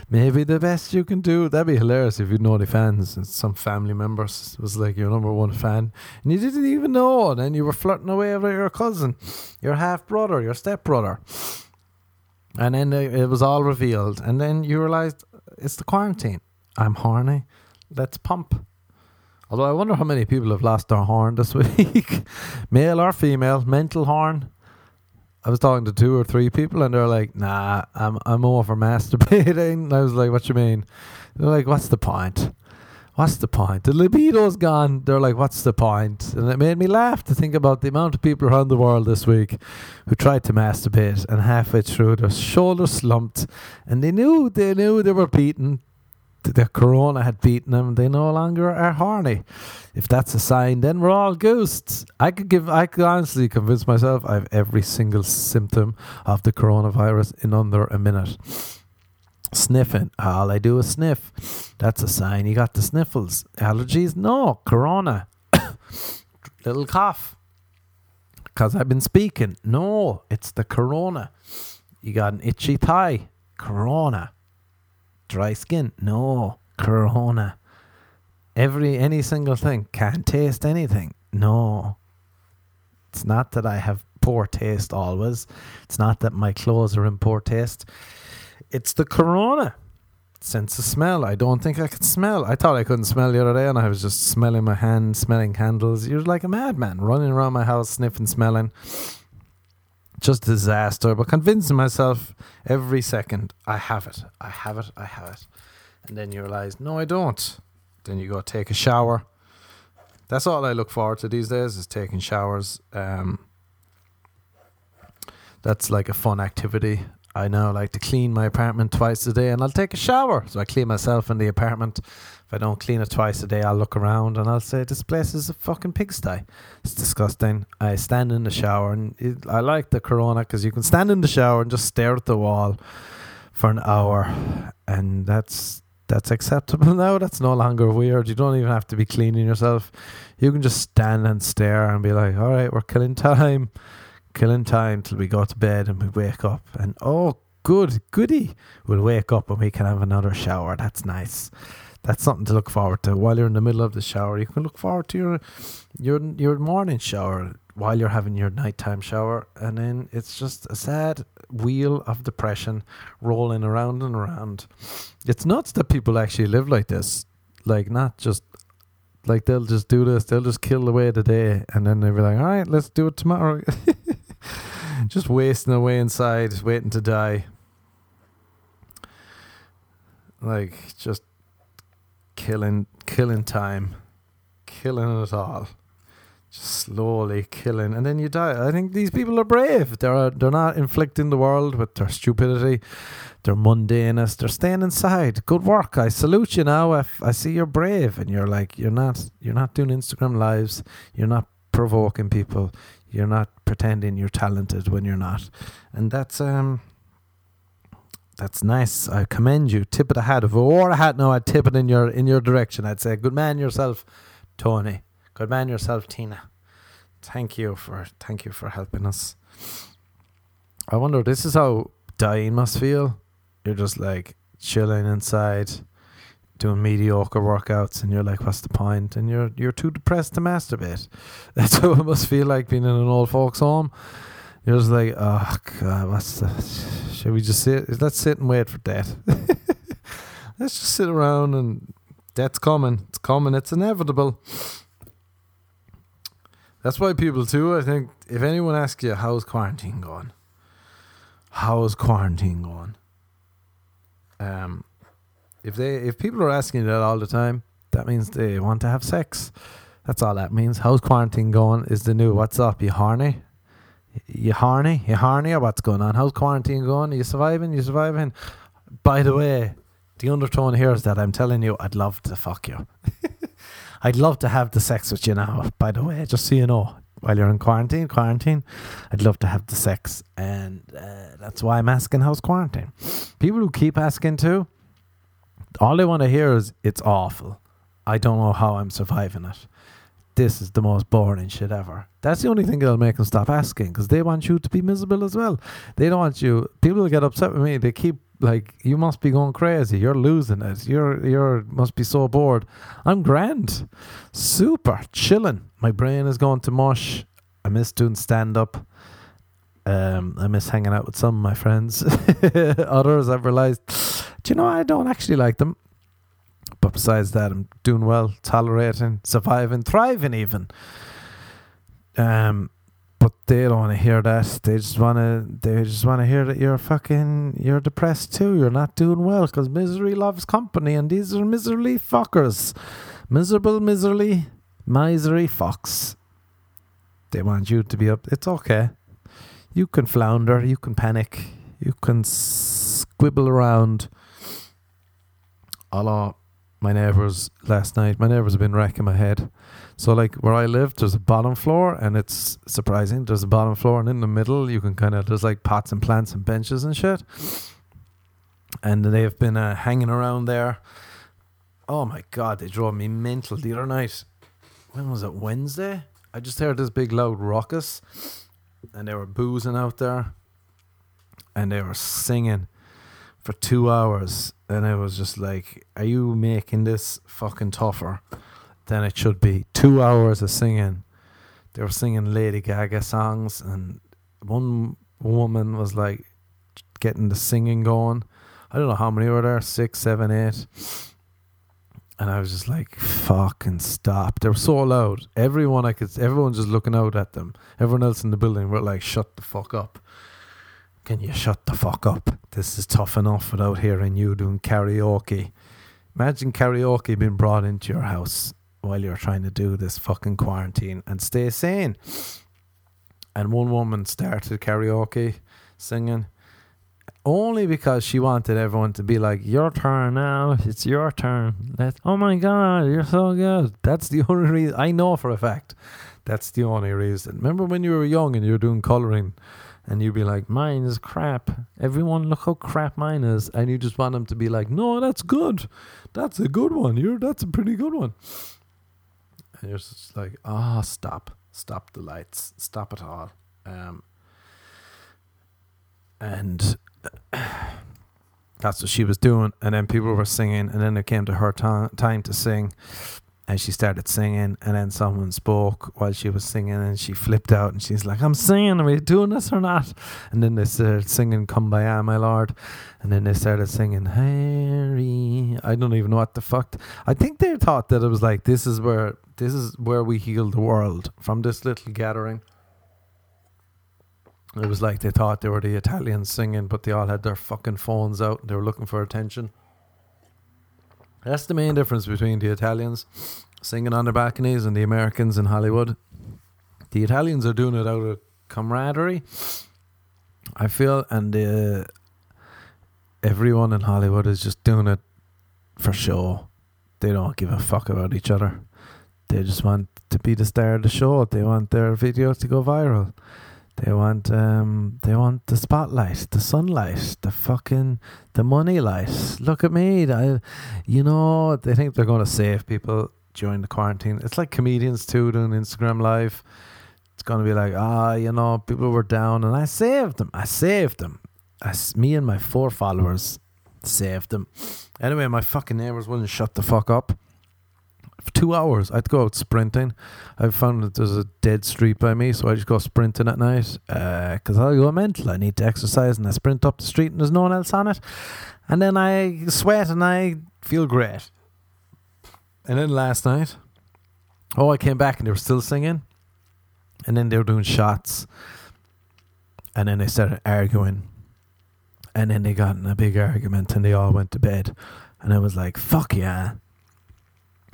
[0.10, 1.50] maybe the best you can do.
[1.50, 5.10] That'd be hilarious if you know the fans and some family members was like your
[5.10, 5.92] number one fan
[6.24, 7.32] and you didn't even know.
[7.32, 9.18] And then you were flirting away with your cousin,
[9.62, 11.20] your half brother, your step brother.
[12.58, 14.22] And then it was all revealed.
[14.22, 15.24] And then you realized
[15.58, 16.42] it's the quarantine.
[16.78, 17.46] I'm horny.
[17.90, 18.66] Let's pump.
[19.50, 22.24] Although I wonder how many people have lost their horn this week,
[22.72, 24.50] male or female, mental horn.
[25.44, 28.76] I was talking to two or three people, and they're like, "Nah, I'm I'm over
[28.76, 30.86] masturbating." And I was like, "What you mean?"
[31.36, 32.52] They're like, "What's the point?"
[33.16, 33.86] What's the point?
[33.86, 35.02] The libido's gone.
[35.04, 36.34] They're like, what's the point?
[36.34, 39.06] And it made me laugh to think about the amount of people around the world
[39.06, 39.56] this week
[40.08, 43.48] who tried to masturbate and halfway through their shoulders slumped
[43.88, 45.80] and they knew they knew they were beaten.
[46.44, 47.96] The corona had beaten them.
[47.96, 49.42] They no longer are horny.
[49.96, 52.06] If that's a sign, then we're all ghosts.
[52.20, 52.70] I could give.
[52.70, 57.86] I could honestly convince myself I have every single symptom of the coronavirus in under
[57.86, 58.38] a minute
[59.56, 60.12] sniffing.
[60.20, 61.74] Ah, All I do is sniff.
[61.78, 63.46] That's a sign you got the sniffles.
[63.58, 64.16] Allergies?
[64.16, 64.62] No.
[64.66, 65.28] Corona.
[66.66, 67.36] Little cough.
[68.44, 69.58] Because I've been speaking.
[69.64, 71.32] No, it's the corona.
[72.02, 73.30] You got an itchy thigh.
[73.58, 74.32] Corona.
[75.28, 75.92] Dry skin?
[76.02, 76.60] No.
[76.78, 77.58] Corona.
[78.56, 79.88] Every any single thing.
[79.92, 81.14] Can't taste anything.
[81.34, 81.98] No.
[83.10, 85.48] It's not that I have poor taste always.
[85.84, 87.86] It's not that my clothes are in poor taste.
[88.72, 89.76] It's the corona.
[90.42, 91.26] Sense of smell.
[91.26, 92.46] I don't think I could smell.
[92.46, 95.18] I thought I couldn't smell the other day, and I was just smelling my hand,
[95.18, 96.08] smelling candles.
[96.08, 98.72] You're like a madman running around my house, sniffing, smelling.
[100.20, 101.16] Just disaster.
[101.16, 105.48] But convincing myself every second, I have it, I have it, I have it.
[106.08, 107.58] And then you realize, no, I don't.
[108.04, 109.24] Then you go take a shower.
[110.28, 112.82] That's all I look forward to these days is taking showers.
[112.94, 113.40] Um,
[115.62, 117.02] that's like a fun activity.
[117.36, 120.46] I now like to clean my apartment twice a day and I'll take a shower.
[120.48, 122.00] So I clean myself in the apartment.
[122.00, 125.04] If I don't clean it twice a day, I'll look around and I'll say, This
[125.04, 126.44] place is a fucking pigsty.
[126.86, 127.66] It's disgusting.
[127.82, 131.12] I stand in the shower and it, I like the corona because you can stand
[131.12, 132.78] in the shower and just stare at the wall
[133.52, 134.74] for an hour.
[134.88, 137.18] And that's that's acceptable now.
[137.18, 138.30] That's no longer weird.
[138.30, 139.92] You don't even have to be cleaning yourself.
[140.40, 143.72] You can just stand and stare and be like, All right, we're killing time
[144.36, 146.68] killing time till we go to bed and we wake up.
[146.76, 148.54] And oh, good, goody,
[148.86, 150.76] we'll wake up and we can have another shower.
[150.76, 151.50] That's nice.
[152.04, 153.16] That's something to look forward to.
[153.16, 155.40] While you're in the middle of the shower, you can look forward to your
[155.98, 160.76] your your morning shower while you're having your nighttime shower, and then it's just a
[160.76, 162.84] sad wheel of depression
[163.22, 164.68] rolling around and around.
[165.26, 167.26] It's nuts that people actually live like this.
[167.66, 168.44] Like not just
[169.26, 172.22] like they'll just do this, they'll just kill away the day, and then they'll be
[172.22, 173.62] like, "All right, let's do it tomorrow."
[175.08, 177.46] just wasting away inside, waiting to die.
[180.42, 181.24] Like just
[182.36, 183.96] killing, killing time,
[184.66, 185.68] killing it all,
[186.52, 188.68] just slowly killing, and then you die.
[188.68, 189.98] I think these people are brave.
[189.98, 192.82] They're uh, they're not inflicting the world with their stupidity,
[193.44, 194.38] their mundaneness.
[194.38, 195.46] They're staying inside.
[195.46, 195.98] Good work.
[195.98, 196.94] I salute you now.
[196.94, 200.84] I, I see you're brave, and you're like you're not you're not doing Instagram lives.
[201.16, 202.72] You're not provoking people.
[203.16, 205.50] You're not pretending you're talented when you're not,
[205.94, 206.82] and that's um.
[208.38, 209.08] That's nice.
[209.08, 209.86] I commend you.
[209.86, 210.44] Tip of the hat.
[210.44, 212.86] If I wore a hat now, I'd tip it in your in your direction.
[212.86, 214.06] I'd say, "Good man yourself,
[214.58, 215.04] Tony.
[215.34, 216.50] Good man yourself, Tina.
[217.22, 219.38] Thank you for thank you for helping us."
[220.90, 221.24] I wonder.
[221.24, 223.22] This is how dying must feel.
[223.64, 225.72] You're just like chilling inside,
[226.58, 230.42] doing mediocre workouts, and you're like, "What's the point?" And you're you're too depressed to
[230.42, 231.08] masturbate.
[231.56, 233.92] That's how it must feel like being in an old folks' home.
[234.66, 237.12] You're just like, "Oh God, what's the?
[237.14, 238.02] Should we just sit?
[238.02, 239.16] Let's sit and wait for death.
[240.60, 241.94] Let's just sit around and
[242.34, 243.06] death's coming.
[243.10, 243.54] It's coming.
[243.54, 244.40] It's inevitable."
[246.86, 247.76] That's why people too.
[247.76, 250.32] I think if anyone asks you how's quarantine going,
[251.50, 252.96] how's quarantine going,
[254.40, 254.84] um,
[255.66, 258.82] if they if people are asking you that all the time, that means they want
[258.82, 259.52] to have sex.
[260.06, 260.78] That's all that means.
[260.78, 261.86] How's quarantine going?
[261.86, 262.82] Is the new what's up?
[262.84, 263.42] You horny?
[264.28, 265.02] You horny?
[265.08, 266.14] You horny or what's going on?
[266.14, 267.12] How's quarantine going?
[267.12, 267.74] Are you surviving?
[267.74, 268.32] You surviving?
[269.02, 269.74] By the way,
[270.20, 272.86] the undertone here is that I'm telling you I'd love to fuck you.
[274.04, 276.68] I'd love to have the sex with you now, by the way, just so you
[276.68, 276.98] know.
[277.22, 278.64] While you're in quarantine, quarantine,
[279.12, 280.22] I'd love to have the sex.
[280.38, 282.92] And uh, that's why I'm asking how's quarantine.
[283.40, 284.68] People who keep asking too,
[285.80, 287.60] all they want to hear is it's awful.
[288.08, 289.68] I don't know how I'm surviving it.
[290.36, 292.08] This is the most boring shit ever.
[292.22, 294.82] That's the only thing that'll make them stop asking because they want you to be
[294.82, 295.60] miserable as well.
[295.96, 296.70] They don't want you.
[296.82, 297.78] People get upset with me.
[297.78, 299.98] They keep like, you must be going crazy.
[299.98, 300.88] You're losing it.
[300.88, 302.66] You're you're must be so bored.
[303.06, 303.88] I'm grand,
[304.34, 305.70] super chilling.
[305.80, 307.26] My brain is going to mush.
[307.64, 308.86] I miss doing stand up.
[309.88, 312.04] Um, I miss hanging out with some of my friends.
[312.44, 313.82] Others, I've realized,
[314.46, 315.76] do you know, I don't actually like them.
[316.80, 320.68] But besides that, I'm doing well, tolerating, surviving, thriving, even.
[322.16, 322.70] Um,
[323.18, 324.60] but they don't want to hear that.
[324.64, 325.48] They just want to.
[325.68, 327.60] They just want to hear that you're fucking.
[327.60, 328.56] You're depressed too.
[328.58, 332.78] You're not doing well because misery loves company, and these are miserly fuckers,
[333.28, 334.46] miserable, miserly,
[334.86, 336.16] misery fucks.
[337.32, 338.28] They want you to be up.
[338.32, 338.90] It's okay.
[339.74, 340.64] You can flounder.
[340.64, 341.48] You can panic.
[341.80, 344.08] You can squibble around.
[345.96, 346.36] Allah,
[346.82, 348.20] my neighbours last night.
[348.20, 349.50] My neighbours have been wrecking my head.
[349.96, 353.24] So like where I live, there's a bottom floor, and it's surprising.
[353.24, 355.94] There's a bottom floor, and in the middle, you can kind of there's like pots
[355.94, 357.24] and plants and benches and shit.
[358.84, 360.80] And they've been uh, hanging around there.
[361.88, 364.26] Oh my god, they drove me mental the other night.
[364.92, 365.34] When was it?
[365.34, 366.04] Wednesday.
[366.34, 368.02] I just heard this big loud ruckus,
[368.94, 370.34] and they were boozing out there,
[371.56, 372.68] and they were singing
[373.40, 378.22] for two hours, and I was just like, "Are you making this fucking tougher?"
[378.88, 379.66] than it should be.
[379.74, 381.04] Two hours of singing.
[381.74, 384.00] They were singing Lady Gaga songs, and
[384.42, 386.26] one woman was like
[387.00, 388.24] getting the singing going.
[388.72, 390.68] I don't know how many were there six, seven, eight.
[392.18, 394.40] And I was just like, fucking stop.
[394.40, 395.28] They were so loud.
[395.36, 397.54] Everyone I could, everyone just looking out at them.
[397.78, 400.00] Everyone else in the building were like, shut the fuck up.
[401.06, 402.32] Can you shut the fuck up?
[402.50, 405.52] This is tough enough without hearing you doing karaoke.
[406.16, 411.04] Imagine karaoke being brought into your house while you're trying to do this fucking quarantine
[411.06, 411.96] and stay sane.
[413.36, 415.36] And one woman started karaoke
[415.78, 416.26] singing
[417.24, 421.76] only because she wanted everyone to be like, Your turn now, it's your turn.
[421.78, 423.76] Let oh my god, you're so good.
[423.84, 425.76] That's the only reason I know for a fact.
[426.26, 427.36] That's the only reason.
[427.36, 429.34] Remember when you were young and you were doing colouring
[429.88, 431.52] and you'd be like, Mine is crap.
[431.80, 435.00] Everyone look how crap mine is and you just want them to be like, No,
[435.00, 435.68] that's good.
[436.14, 436.98] That's a good one.
[436.98, 438.14] You're that's a pretty good one
[439.66, 443.32] and you're just like, ah, oh, stop, stop the lights, stop it all.
[443.66, 444.04] Um,
[446.20, 446.78] and
[448.60, 449.54] that's what she was doing.
[449.62, 452.74] And then people were singing, and then it came to her ta- time to sing.
[453.48, 457.52] And she started singing, and then someone spoke while she was singing, and she flipped
[457.52, 458.80] out, and she's like, "I'm singing.
[458.82, 459.94] Are we doing this or not?"
[460.32, 462.56] And then they started singing "Kumbaya, ah, My Lord,"
[463.02, 466.76] and then they started singing "Harry." I don't even know what the fuck.
[467.06, 470.18] I think they thought that it was like this is where this is where we
[470.18, 472.42] heal the world from this little gathering.
[474.56, 477.36] It was like they thought they were the Italians singing, but they all had their
[477.36, 479.52] fucking phones out and they were looking for attention.
[481.26, 483.08] That's the main difference between the Italians
[483.64, 485.98] singing on their balconies and the Americans in Hollywood.
[486.92, 489.24] The Italians are doing it out of camaraderie,
[490.56, 491.86] I feel, and uh,
[493.24, 495.00] everyone in Hollywood is just doing it
[495.80, 496.48] for show.
[497.00, 498.62] They don't give a fuck about each other.
[499.30, 501.26] They just want to be the star of the show.
[501.26, 503.14] They want their video to go viral.
[503.78, 508.00] They want um they want the spotlight, the sunlight, the fucking
[508.34, 509.38] the money light.
[509.40, 510.10] Look at me.
[510.12, 510.40] I,
[510.86, 514.22] you know, they think they're gonna save people during the quarantine.
[514.24, 516.42] It's like comedians too doing Instagram live.
[517.14, 520.30] It's gonna be like, ah, you know, people were down and I saved them.
[520.34, 521.20] I saved them.
[521.62, 523.40] I, me and my four followers
[523.84, 524.48] saved them.
[525.02, 527.18] Anyway, my fucking neighbors wouldn't shut the fuck up
[528.34, 528.92] two hours.
[528.92, 529.94] I'd go out sprinting.
[530.38, 533.38] I found that there's a dead street by me, so I just go sprinting at
[533.38, 535.30] night because uh, I go mental.
[535.30, 537.74] I need to exercise, and I sprint up the street, and there's no one else
[537.74, 538.00] on it.
[538.68, 541.30] And then I sweat, and I feel great.
[542.68, 543.56] And then last night,
[544.58, 546.02] oh, I came back, and they were still singing,
[547.06, 548.28] and then they were doing shots,
[549.76, 551.08] and then they started arguing.
[552.18, 554.74] And then they got in a big argument and they all went to bed.
[555.20, 556.54] And I was like, fuck yeah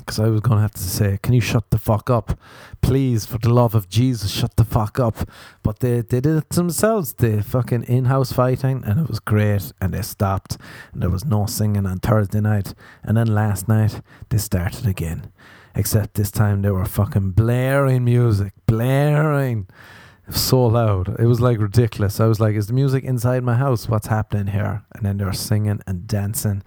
[0.02, 2.38] because I was going to have to say, "Can you shut the fuck up,
[2.82, 3.26] please?
[3.26, 5.30] For the love of Jesus, shut the fuck up."
[5.64, 7.14] But they they did it themselves.
[7.14, 9.72] They fucking in-house fighting, and it was great.
[9.80, 10.58] And they stopped,
[10.92, 12.74] and there was no singing on Thursday night.
[13.04, 15.32] And then last night they started again,
[15.76, 19.68] except this time they were fucking blaring music, blaring.
[20.30, 21.20] So loud.
[21.20, 22.22] It was like ridiculous.
[22.22, 23.90] I was like, is the music inside my house?
[23.90, 24.84] What's happening here?
[24.94, 26.64] And then they were singing and dancing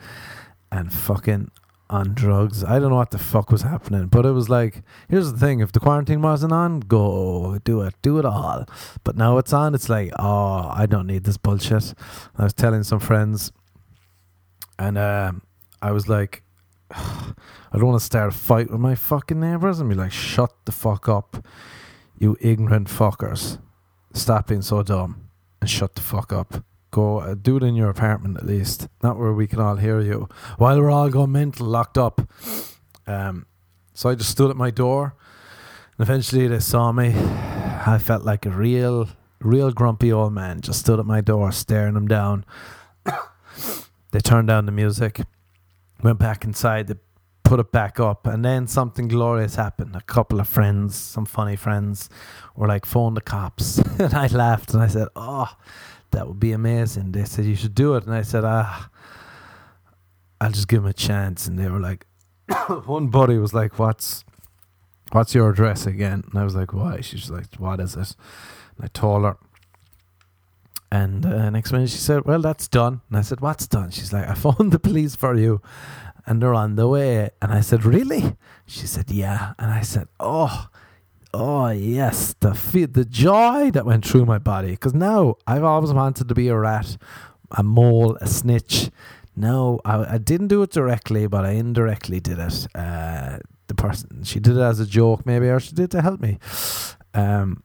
[0.70, 1.50] and fucking
[1.90, 2.64] on drugs.
[2.64, 5.60] I don't know what the fuck was happening, but it was like, here's the thing:
[5.60, 8.66] if the quarantine wasn't on, go do it, do it all.
[9.04, 9.74] But now it's on.
[9.74, 11.94] It's like, oh, I don't need this bullshit.
[12.36, 13.52] I was telling some friends,
[14.78, 15.32] and uh,
[15.82, 16.42] I was like,
[16.90, 17.34] I
[17.72, 20.72] don't want to start a fight with my fucking neighbors and be like, shut the
[20.72, 21.46] fuck up,
[22.18, 23.58] you ignorant fuckers.
[24.12, 25.28] Stop being so dumb
[25.60, 26.64] and shut the fuck up
[26.94, 30.00] go uh, do it in your apartment at least, not where we can all hear
[30.00, 30.28] you
[30.58, 32.20] while we're all going mental, locked up.
[33.06, 33.46] Um,
[33.92, 35.16] so I just stood at my door,
[35.98, 37.12] and eventually they saw me,
[37.86, 39.08] I felt like a real,
[39.40, 40.60] real grumpy old man.
[40.60, 42.44] Just stood at my door, staring them down.
[44.12, 45.20] they turned down the music,
[46.02, 46.86] went back inside.
[46.86, 46.94] They
[47.42, 49.96] put it back up, and then something glorious happened.
[49.96, 52.08] A couple of friends, some funny friends,
[52.56, 55.50] were like, "Phone the cops," and I laughed and I said, "Oh,
[56.14, 58.88] that would be amazing." They said you should do it, and I said, "Ah."
[60.40, 61.46] I'll just give him a chance.
[61.46, 62.06] And they were like,
[62.84, 64.24] one buddy was like, "What's,
[65.12, 68.14] what's your address again?" And I was like, "Why?" She's like, "What is it?"
[68.76, 69.36] And I told her.
[70.92, 74.12] And uh, next minute she said, "Well, that's done." And I said, "What's done?" She's
[74.12, 75.62] like, "I phoned the police for you,
[76.26, 78.36] and they're on the way." And I said, "Really?"
[78.66, 80.68] She said, "Yeah." And I said, "Oh."
[81.36, 85.92] Oh yes, the fe- the joy that went through my body because now I've always
[85.92, 86.96] wanted to be a rat,
[87.50, 88.90] a mole, a snitch,
[89.36, 92.66] no, I, I didn't do it directly, but I indirectly did it.
[92.74, 96.20] Uh, the person she did it as a joke, maybe, or she did to help
[96.20, 96.38] me.
[97.14, 97.62] Um,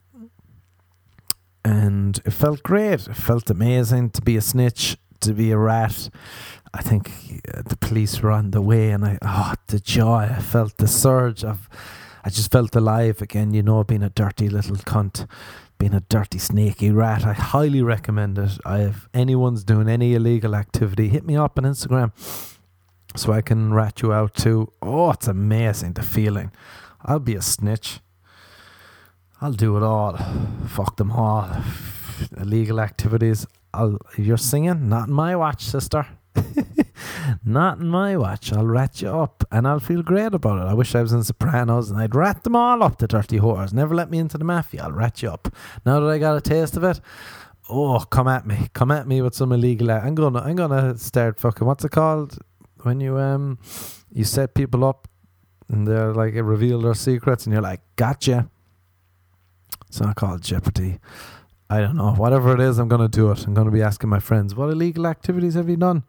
[1.64, 3.06] and it felt great.
[3.06, 6.10] It felt amazing to be a snitch, to be a rat.
[6.72, 10.28] I think uh, the police were on the way, and I oh the joy!
[10.36, 11.68] I felt the surge of.
[12.24, 13.54] I just felt alive again.
[13.54, 15.26] You know, being a dirty little cunt
[15.80, 17.24] being a dirty, snaky rat.
[17.24, 18.58] I highly recommend it.
[18.64, 22.12] I if anyone's doing any illegal activity, hit me up on Instagram
[23.16, 24.72] so I can rat you out too.
[24.82, 26.52] Oh, it's amazing the feeling.
[27.02, 28.00] I'll be a snitch.
[29.40, 30.18] I'll do it all.
[30.68, 31.50] Fuck them all.
[32.36, 33.46] Illegal activities.
[33.72, 33.96] I'll.
[34.18, 36.06] You're singing, not in my watch, sister.
[37.44, 38.52] Not in my watch.
[38.52, 40.70] I'll rat you up and I'll feel great about it.
[40.70, 43.72] I wish I was in Sopranos and I'd rat them all up, the dirty whores.
[43.72, 44.84] Never let me into the mafia.
[44.84, 45.48] I'll rat you up.
[45.84, 47.00] Now that I got a taste of it,
[47.68, 48.68] oh, come at me.
[48.72, 49.90] Come at me with some illegal.
[49.90, 51.66] I'm gonna, I'm gonna start fucking.
[51.66, 52.38] What's it called
[52.82, 53.58] when you um,
[54.12, 55.08] you set people up
[55.68, 58.50] and they're like reveal their secrets and you're like, gotcha.
[59.88, 61.00] It's not called Jeopardy.
[61.72, 62.12] I don't know.
[62.12, 63.46] Whatever it is, I'm going to do it.
[63.46, 66.02] I'm going to be asking my friends, what illegal activities have you done?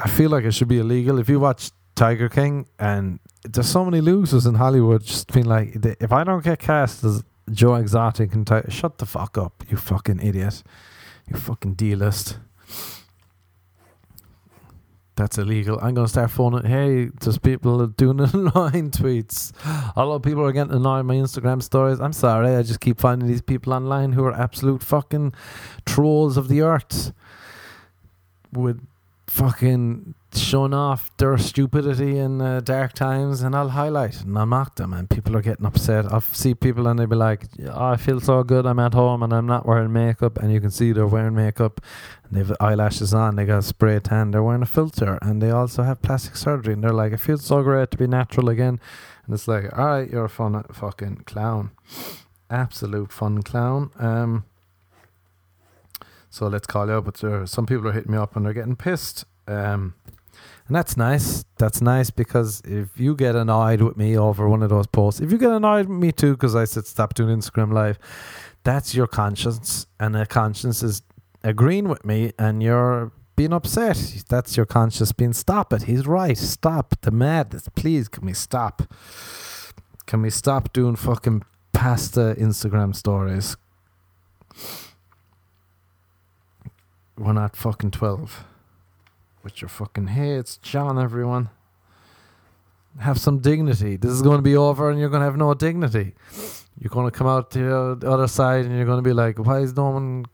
[0.00, 1.18] I feel like it should be illegal.
[1.18, 5.76] If you watch Tiger King, and there's so many losers in Hollywood, just being like,
[6.00, 10.20] if I don't get cast as Joe Exotic and shut the fuck up, you fucking
[10.20, 10.62] idiot,
[11.26, 12.38] you fucking D list.
[15.18, 15.80] That's illegal.
[15.82, 16.64] I'm gonna start phoning.
[16.64, 19.52] Hey, there's people doing online tweets.
[19.96, 21.98] A lot of people are getting annoyed my Instagram stories.
[21.98, 22.54] I'm sorry.
[22.54, 25.32] I just keep finding these people online who are absolute fucking
[25.84, 27.12] trolls of the earth
[28.52, 28.80] with
[29.30, 34.76] fucking showing off their stupidity in uh, dark times and I'll highlight and I'll mock
[34.76, 36.10] them and people are getting upset.
[36.12, 39.22] I see people and they'll be like, oh, I feel so good I'm at home
[39.22, 41.80] and I'm not wearing makeup and you can see they're wearing makeup
[42.24, 45.82] and they've eyelashes on, they got spray tan, they're wearing a filter and they also
[45.82, 48.80] have plastic surgery and they're like, it feels so great to be natural again
[49.24, 51.70] and it's like, alright, you're a fun fucking clown.
[52.50, 53.90] Absolute fun clown.
[53.98, 54.44] Um
[56.30, 57.04] so let's call you up.
[57.04, 59.24] But there, some people are hitting me up and they're getting pissed.
[59.46, 59.94] Um,
[60.66, 61.44] and that's nice.
[61.56, 65.32] That's nice because if you get annoyed with me over one of those posts, if
[65.32, 67.98] you get annoyed with me too because I said stop doing Instagram live,
[68.64, 71.00] that's your conscience, and a conscience is
[71.42, 74.24] agreeing with me, and you're being upset.
[74.28, 75.84] That's your conscience being stop it.
[75.84, 76.36] He's right.
[76.36, 77.68] Stop the madness.
[77.74, 78.82] Please, can we stop?
[80.06, 83.56] Can we stop doing fucking pasta Instagram stories?
[87.18, 88.44] We're not fucking 12.
[89.42, 91.50] With your fucking, hey, it's John, everyone.
[93.00, 93.96] Have some dignity.
[93.96, 96.14] This is going to be over and you're going to have no dignity.
[96.78, 99.38] You're going to come out to the other side and you're going to be like,
[99.38, 100.26] why is no one,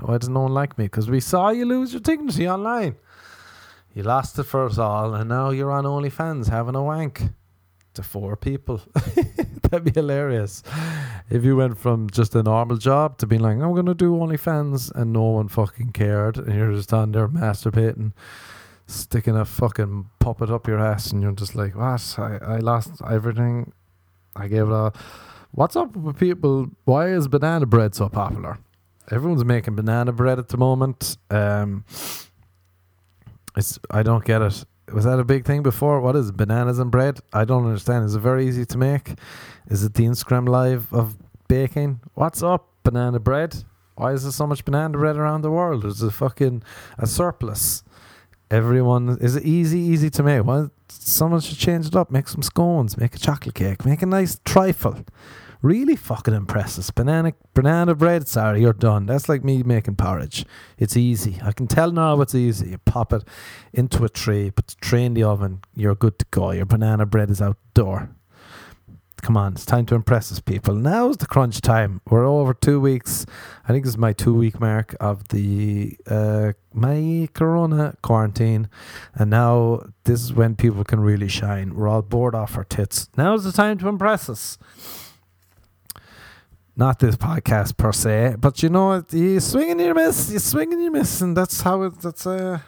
[0.00, 0.84] why does no one like me?
[0.84, 2.96] Because we saw you lose your dignity online.
[3.94, 7.22] You lost it for us all and now you're on OnlyFans having a wank
[7.98, 8.80] to four people.
[9.62, 10.62] That'd be hilarious.
[11.28, 14.12] If you went from just a normal job to being like, I'm going to do
[14.12, 18.12] OnlyFans and no one fucking cared and you're just on there masturbating,
[18.86, 22.14] sticking a fucking puppet up your ass and you're just like, what?
[22.18, 23.72] I, I lost everything.
[24.36, 24.94] I gave it all.
[25.50, 26.68] What's up with people?
[26.84, 28.58] Why is banana bread so popular?
[29.10, 31.16] Everyone's making banana bread at the moment.
[31.30, 31.84] Um,
[33.56, 36.00] it's I don't get it was that a big thing before?
[36.00, 37.20] What is it, bananas and bread?
[37.32, 38.04] I don't understand.
[38.04, 39.14] Is it very easy to make?
[39.68, 41.16] Is it the Instagram live of
[41.48, 42.00] baking?
[42.14, 43.64] What's up, banana bread?
[43.96, 45.82] Why is there so much banana bread around the world?
[45.82, 46.62] There's a fucking
[46.98, 47.82] a surplus.
[48.50, 50.44] Everyone is it easy, easy to make?
[50.44, 52.10] Why someone should change it up?
[52.10, 55.04] Make some scones, make a chocolate cake, make a nice trifle
[55.62, 56.90] really fucking impresses.
[56.90, 59.06] Banana banana bread, sorry, you're done.
[59.06, 60.44] That's like me making porridge.
[60.78, 61.38] It's easy.
[61.42, 62.70] I can tell now it's easy.
[62.70, 63.24] You pop it
[63.72, 66.50] into a tray, put the tray in the oven, you're good to go.
[66.52, 68.10] Your banana bread is outdoor.
[69.20, 70.76] Come on, it's time to impress us, people.
[70.76, 72.00] Now's the crunch time.
[72.08, 73.26] We're over two weeks.
[73.64, 78.68] I think this is my two week mark of the uh, my Corona quarantine,
[79.14, 81.74] and now this is when people can really shine.
[81.74, 83.08] We're all bored off our tits.
[83.16, 84.56] Now's the time to impress us.
[86.78, 90.72] Not this podcast per se, but you know, you swing and you miss, you swing
[90.72, 92.00] and you miss, and that's how it.
[92.00, 92.60] That's uh,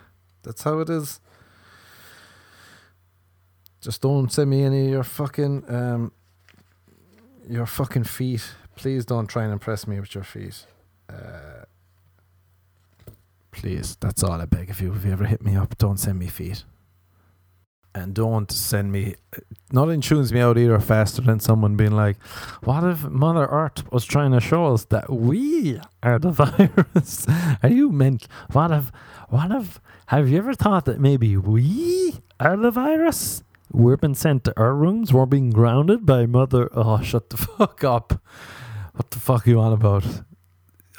[0.43, 1.21] that's how it is.
[3.81, 6.13] Just don't send me any of your fucking um
[7.49, 8.43] your fucking feet.
[8.75, 10.67] Please don't try and impress me with your feet.
[11.09, 11.67] Uh,
[13.53, 14.93] please, that's all I beg of you.
[14.93, 16.65] If you ever hit me up, don't send me feet.
[17.93, 19.17] And don't send me.
[19.73, 22.23] Nothing tunes me out either faster than someone being like,
[22.63, 26.31] "What if Mother Earth was trying to show us that we are the
[26.95, 27.27] virus?
[27.63, 28.29] are you meant?
[28.53, 28.93] What if?
[29.29, 29.81] What if?
[30.07, 34.75] Have you ever thought that maybe we are the virus?" We're being sent to our
[34.75, 35.13] rooms.
[35.13, 36.69] We're being grounded by mother.
[36.75, 38.21] Oh, shut the fuck up.
[38.95, 40.05] What the fuck are you on about?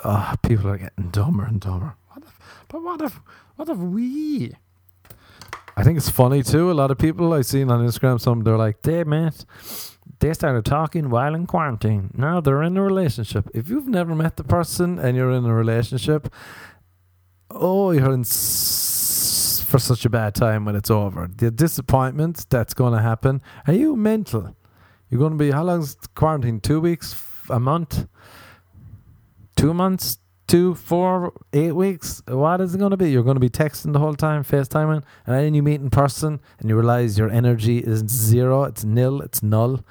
[0.04, 1.96] Ah, oh, people are getting dumber and dumber.
[2.08, 2.40] What if,
[2.70, 3.20] but what if,
[3.56, 4.54] what if we?
[5.78, 6.72] I think it's funny too.
[6.72, 9.46] A lot of people I've seen on Instagram, some they're like, "They mate,
[10.20, 12.12] they started talking while in quarantine.
[12.14, 13.50] Now they're in a relationship.
[13.54, 16.34] If you've never met the person and you're in a relationship,
[17.50, 18.24] oh, you're in."
[19.72, 21.30] for such a bad time when it's over.
[21.34, 23.42] The disappointment that's going to happen.
[23.66, 24.54] Are you mental?
[25.10, 26.60] You're going to be, how long's quarantine?
[26.60, 27.16] Two weeks?
[27.50, 28.06] A month?
[29.56, 30.18] Two months?
[30.52, 32.22] Two, four, eight weeks?
[32.28, 33.10] What is it going to be?
[33.10, 36.42] You're going to be texting the whole time, FaceTiming, and then you meet in person
[36.60, 39.86] and you realize your energy is zero, it's nil, it's null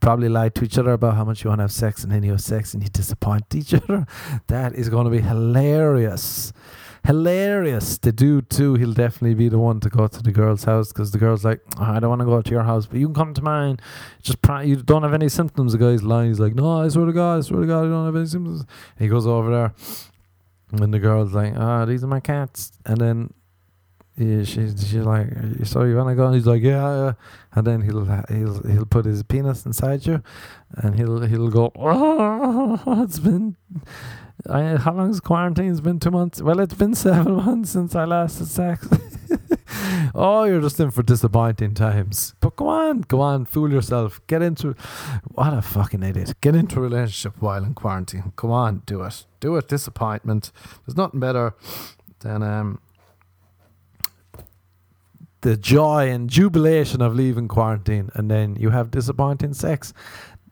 [0.00, 2.22] probably lie to each other about how much you want to have sex and then
[2.22, 4.06] you have sex and you disappoint each other.
[4.46, 6.54] That is going to be hilarious
[7.08, 7.96] hilarious.
[7.96, 11.10] The dude too, he'll definitely be the one to go to the girl's house because
[11.10, 13.14] the girl's like, oh, I don't want to go to your house, but you can
[13.14, 13.78] come to mine.
[14.20, 15.72] Just pr- you don't have any symptoms.
[15.72, 16.28] The guy's lying.
[16.28, 18.26] He's like, No, I swear to God, I swear to God, I don't have any
[18.26, 18.60] symptoms.
[18.60, 19.74] And he goes over there,
[20.82, 22.72] and the girl's like, Ah, oh, these are my cats.
[22.84, 23.32] And then
[24.18, 25.28] yeah, she's she's like,
[25.64, 26.26] so you wanna go?
[26.26, 27.12] And he's like, yeah, yeah.
[27.54, 30.22] And then he'll he'll he'll put his penis inside you,
[30.72, 31.72] and he'll he'll go.
[31.80, 33.56] Oh, it's been
[34.46, 35.70] I, how long's quarantine?
[35.70, 36.40] It's been two months.
[36.40, 38.88] Well, it's been seven months since I last had sex.
[40.14, 42.34] oh, you're just in for disappointing times.
[42.40, 44.20] But go on, go on, fool yourself.
[44.26, 44.74] Get into
[45.34, 46.34] what a fucking idiot.
[46.40, 48.32] Get into a relationship while in quarantine.
[48.36, 49.24] Come on, do it.
[49.40, 49.68] Do it.
[49.68, 50.52] Disappointment.
[50.86, 51.54] There's nothing better
[52.20, 52.80] than um
[55.42, 59.94] the joy and jubilation of leaving quarantine and then you have disappointing sex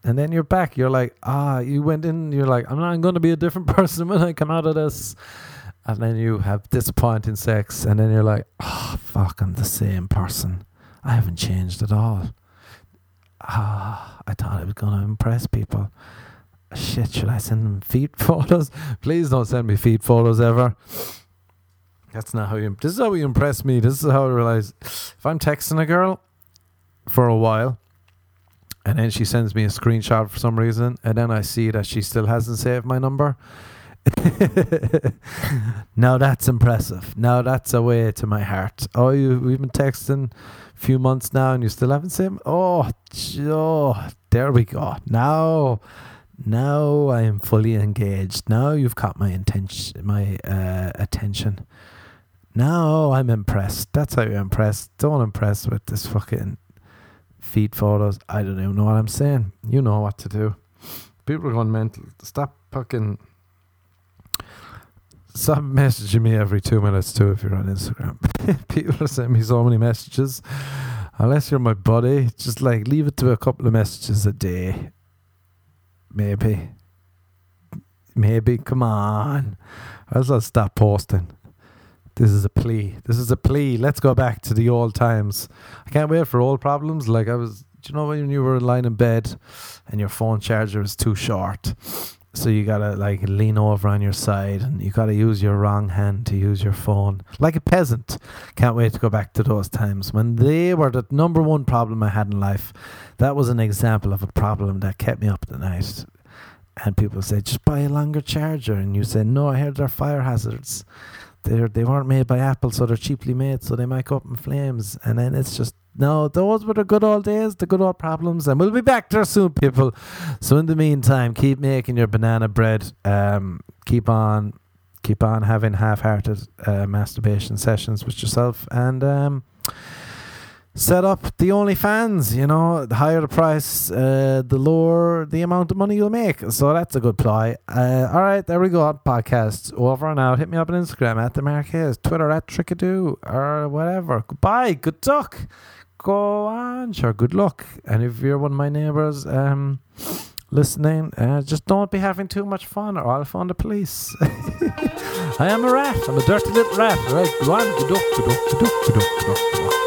[0.07, 0.77] and then you're back.
[0.77, 2.31] You're like, ah, you went in.
[2.31, 4.77] You're like, I'm not going to be a different person when I come out of
[4.77, 5.17] this.
[5.85, 10.09] And then you have disappointing sex, and then you're like, oh, fuck, I'm the same
[10.09, 10.65] person.
[11.05, 12.31] I haven't changed at all.
[13.41, 15.93] Ah, I thought I was going to impress people.
[16.75, 18.71] Shit, should I send them feet photos?
[19.01, 20.77] Please don't send me feet photos ever.
[22.13, 22.77] That's not how you.
[22.81, 23.79] This is how you impress me.
[23.79, 26.21] This is how I realize if I'm texting a girl
[27.09, 27.79] for a while
[28.87, 31.87] and then she sends me a screenshot for some reason, and then I see that
[31.87, 33.37] she still hasn't saved my number.
[35.97, 37.19] now that's impressive.
[37.19, 38.87] Now that's a way to my heart.
[38.95, 42.39] Oh, you we've been texting a few months now, and you still haven't saved.
[42.47, 42.89] Oh,
[43.41, 44.99] oh, there we go.
[45.05, 45.81] Now,
[46.45, 48.49] now I am fully engaged.
[48.49, 51.67] Now you've caught my intention, my uh, attention.
[52.55, 53.93] Now I'm impressed.
[53.93, 54.91] That's how you impress.
[54.99, 56.59] Don't impress with this fucking
[57.47, 58.19] feed photos.
[58.29, 59.53] I don't even know what I'm saying.
[59.69, 60.57] You know what to do.
[61.25, 62.05] People are going mental.
[62.23, 63.19] Stop fucking.
[65.35, 68.19] Stop messaging me every two minutes too if you're on Instagram.
[68.69, 70.43] People are sending me so many messages.
[71.19, 74.91] Unless you're my buddy, just like leave it to a couple of messages a day.
[76.13, 76.71] Maybe.
[78.15, 78.59] Maybe.
[78.59, 79.57] Come on.
[80.15, 81.36] Else I'll stop posting.
[82.17, 82.97] This is a plea.
[83.05, 83.77] This is a plea.
[83.77, 85.51] Let's go back to the old times.
[85.87, 87.11] I can't wait for old problems.
[87.11, 89.39] Like I was, do you know when you were lying in bed
[89.87, 91.75] and your phone charger is too short?
[92.33, 95.91] So you gotta like lean over on your side and you gotta use your wrong
[95.91, 97.21] hand to use your phone.
[97.39, 98.17] Like a peasant.
[98.55, 102.03] Can't wait to go back to those times when they were the number one problem
[102.03, 102.73] I had in life.
[103.19, 106.07] That was an example of a problem that kept me up at night.
[106.83, 108.75] And people say, just buy a longer charger.
[108.75, 110.85] And you say, no, I heard they're fire hazards
[111.47, 114.27] they they weren't made by Apple, so they're cheaply made, so they might go up
[114.27, 114.99] in flames.
[115.05, 118.47] And then it's just no, those were the good old days, the good old problems,
[118.47, 119.95] and we'll be back there soon, people.
[120.41, 122.93] So in the meantime, keep making your banana bread.
[123.05, 124.53] Um, keep on,
[125.03, 129.45] keep on having half-hearted uh, masturbation sessions with yourself, and um,
[130.77, 132.37] set up the OnlyFans.
[132.37, 136.41] You know, the higher the price, uh, the lower the amount of money you'll make.
[136.51, 137.57] So that's a good ploy.
[137.69, 139.01] Uh, all right, there we go.
[139.05, 140.39] Podcast over and out.
[140.39, 144.23] Hit me up on Instagram at the Marquez, Twitter at Trickadoo, or whatever.
[144.29, 144.75] Goodbye.
[144.75, 145.49] Good luck.
[145.99, 147.13] Go on, sure.
[147.13, 147.67] Good luck.
[147.85, 149.81] And if you're one of my neighbors, um,
[150.51, 154.15] listening, uh, just don't be having too much fun, or I'll phone the police.
[154.21, 155.97] I am a rat.
[156.09, 156.99] I'm a dirty little rat.
[157.09, 157.65] All right, go on.
[157.81, 158.03] Good luck.
[158.15, 158.39] Good luck.
[158.51, 158.73] Good luck.
[158.87, 159.51] Good luck.
[159.53, 159.86] Good luck.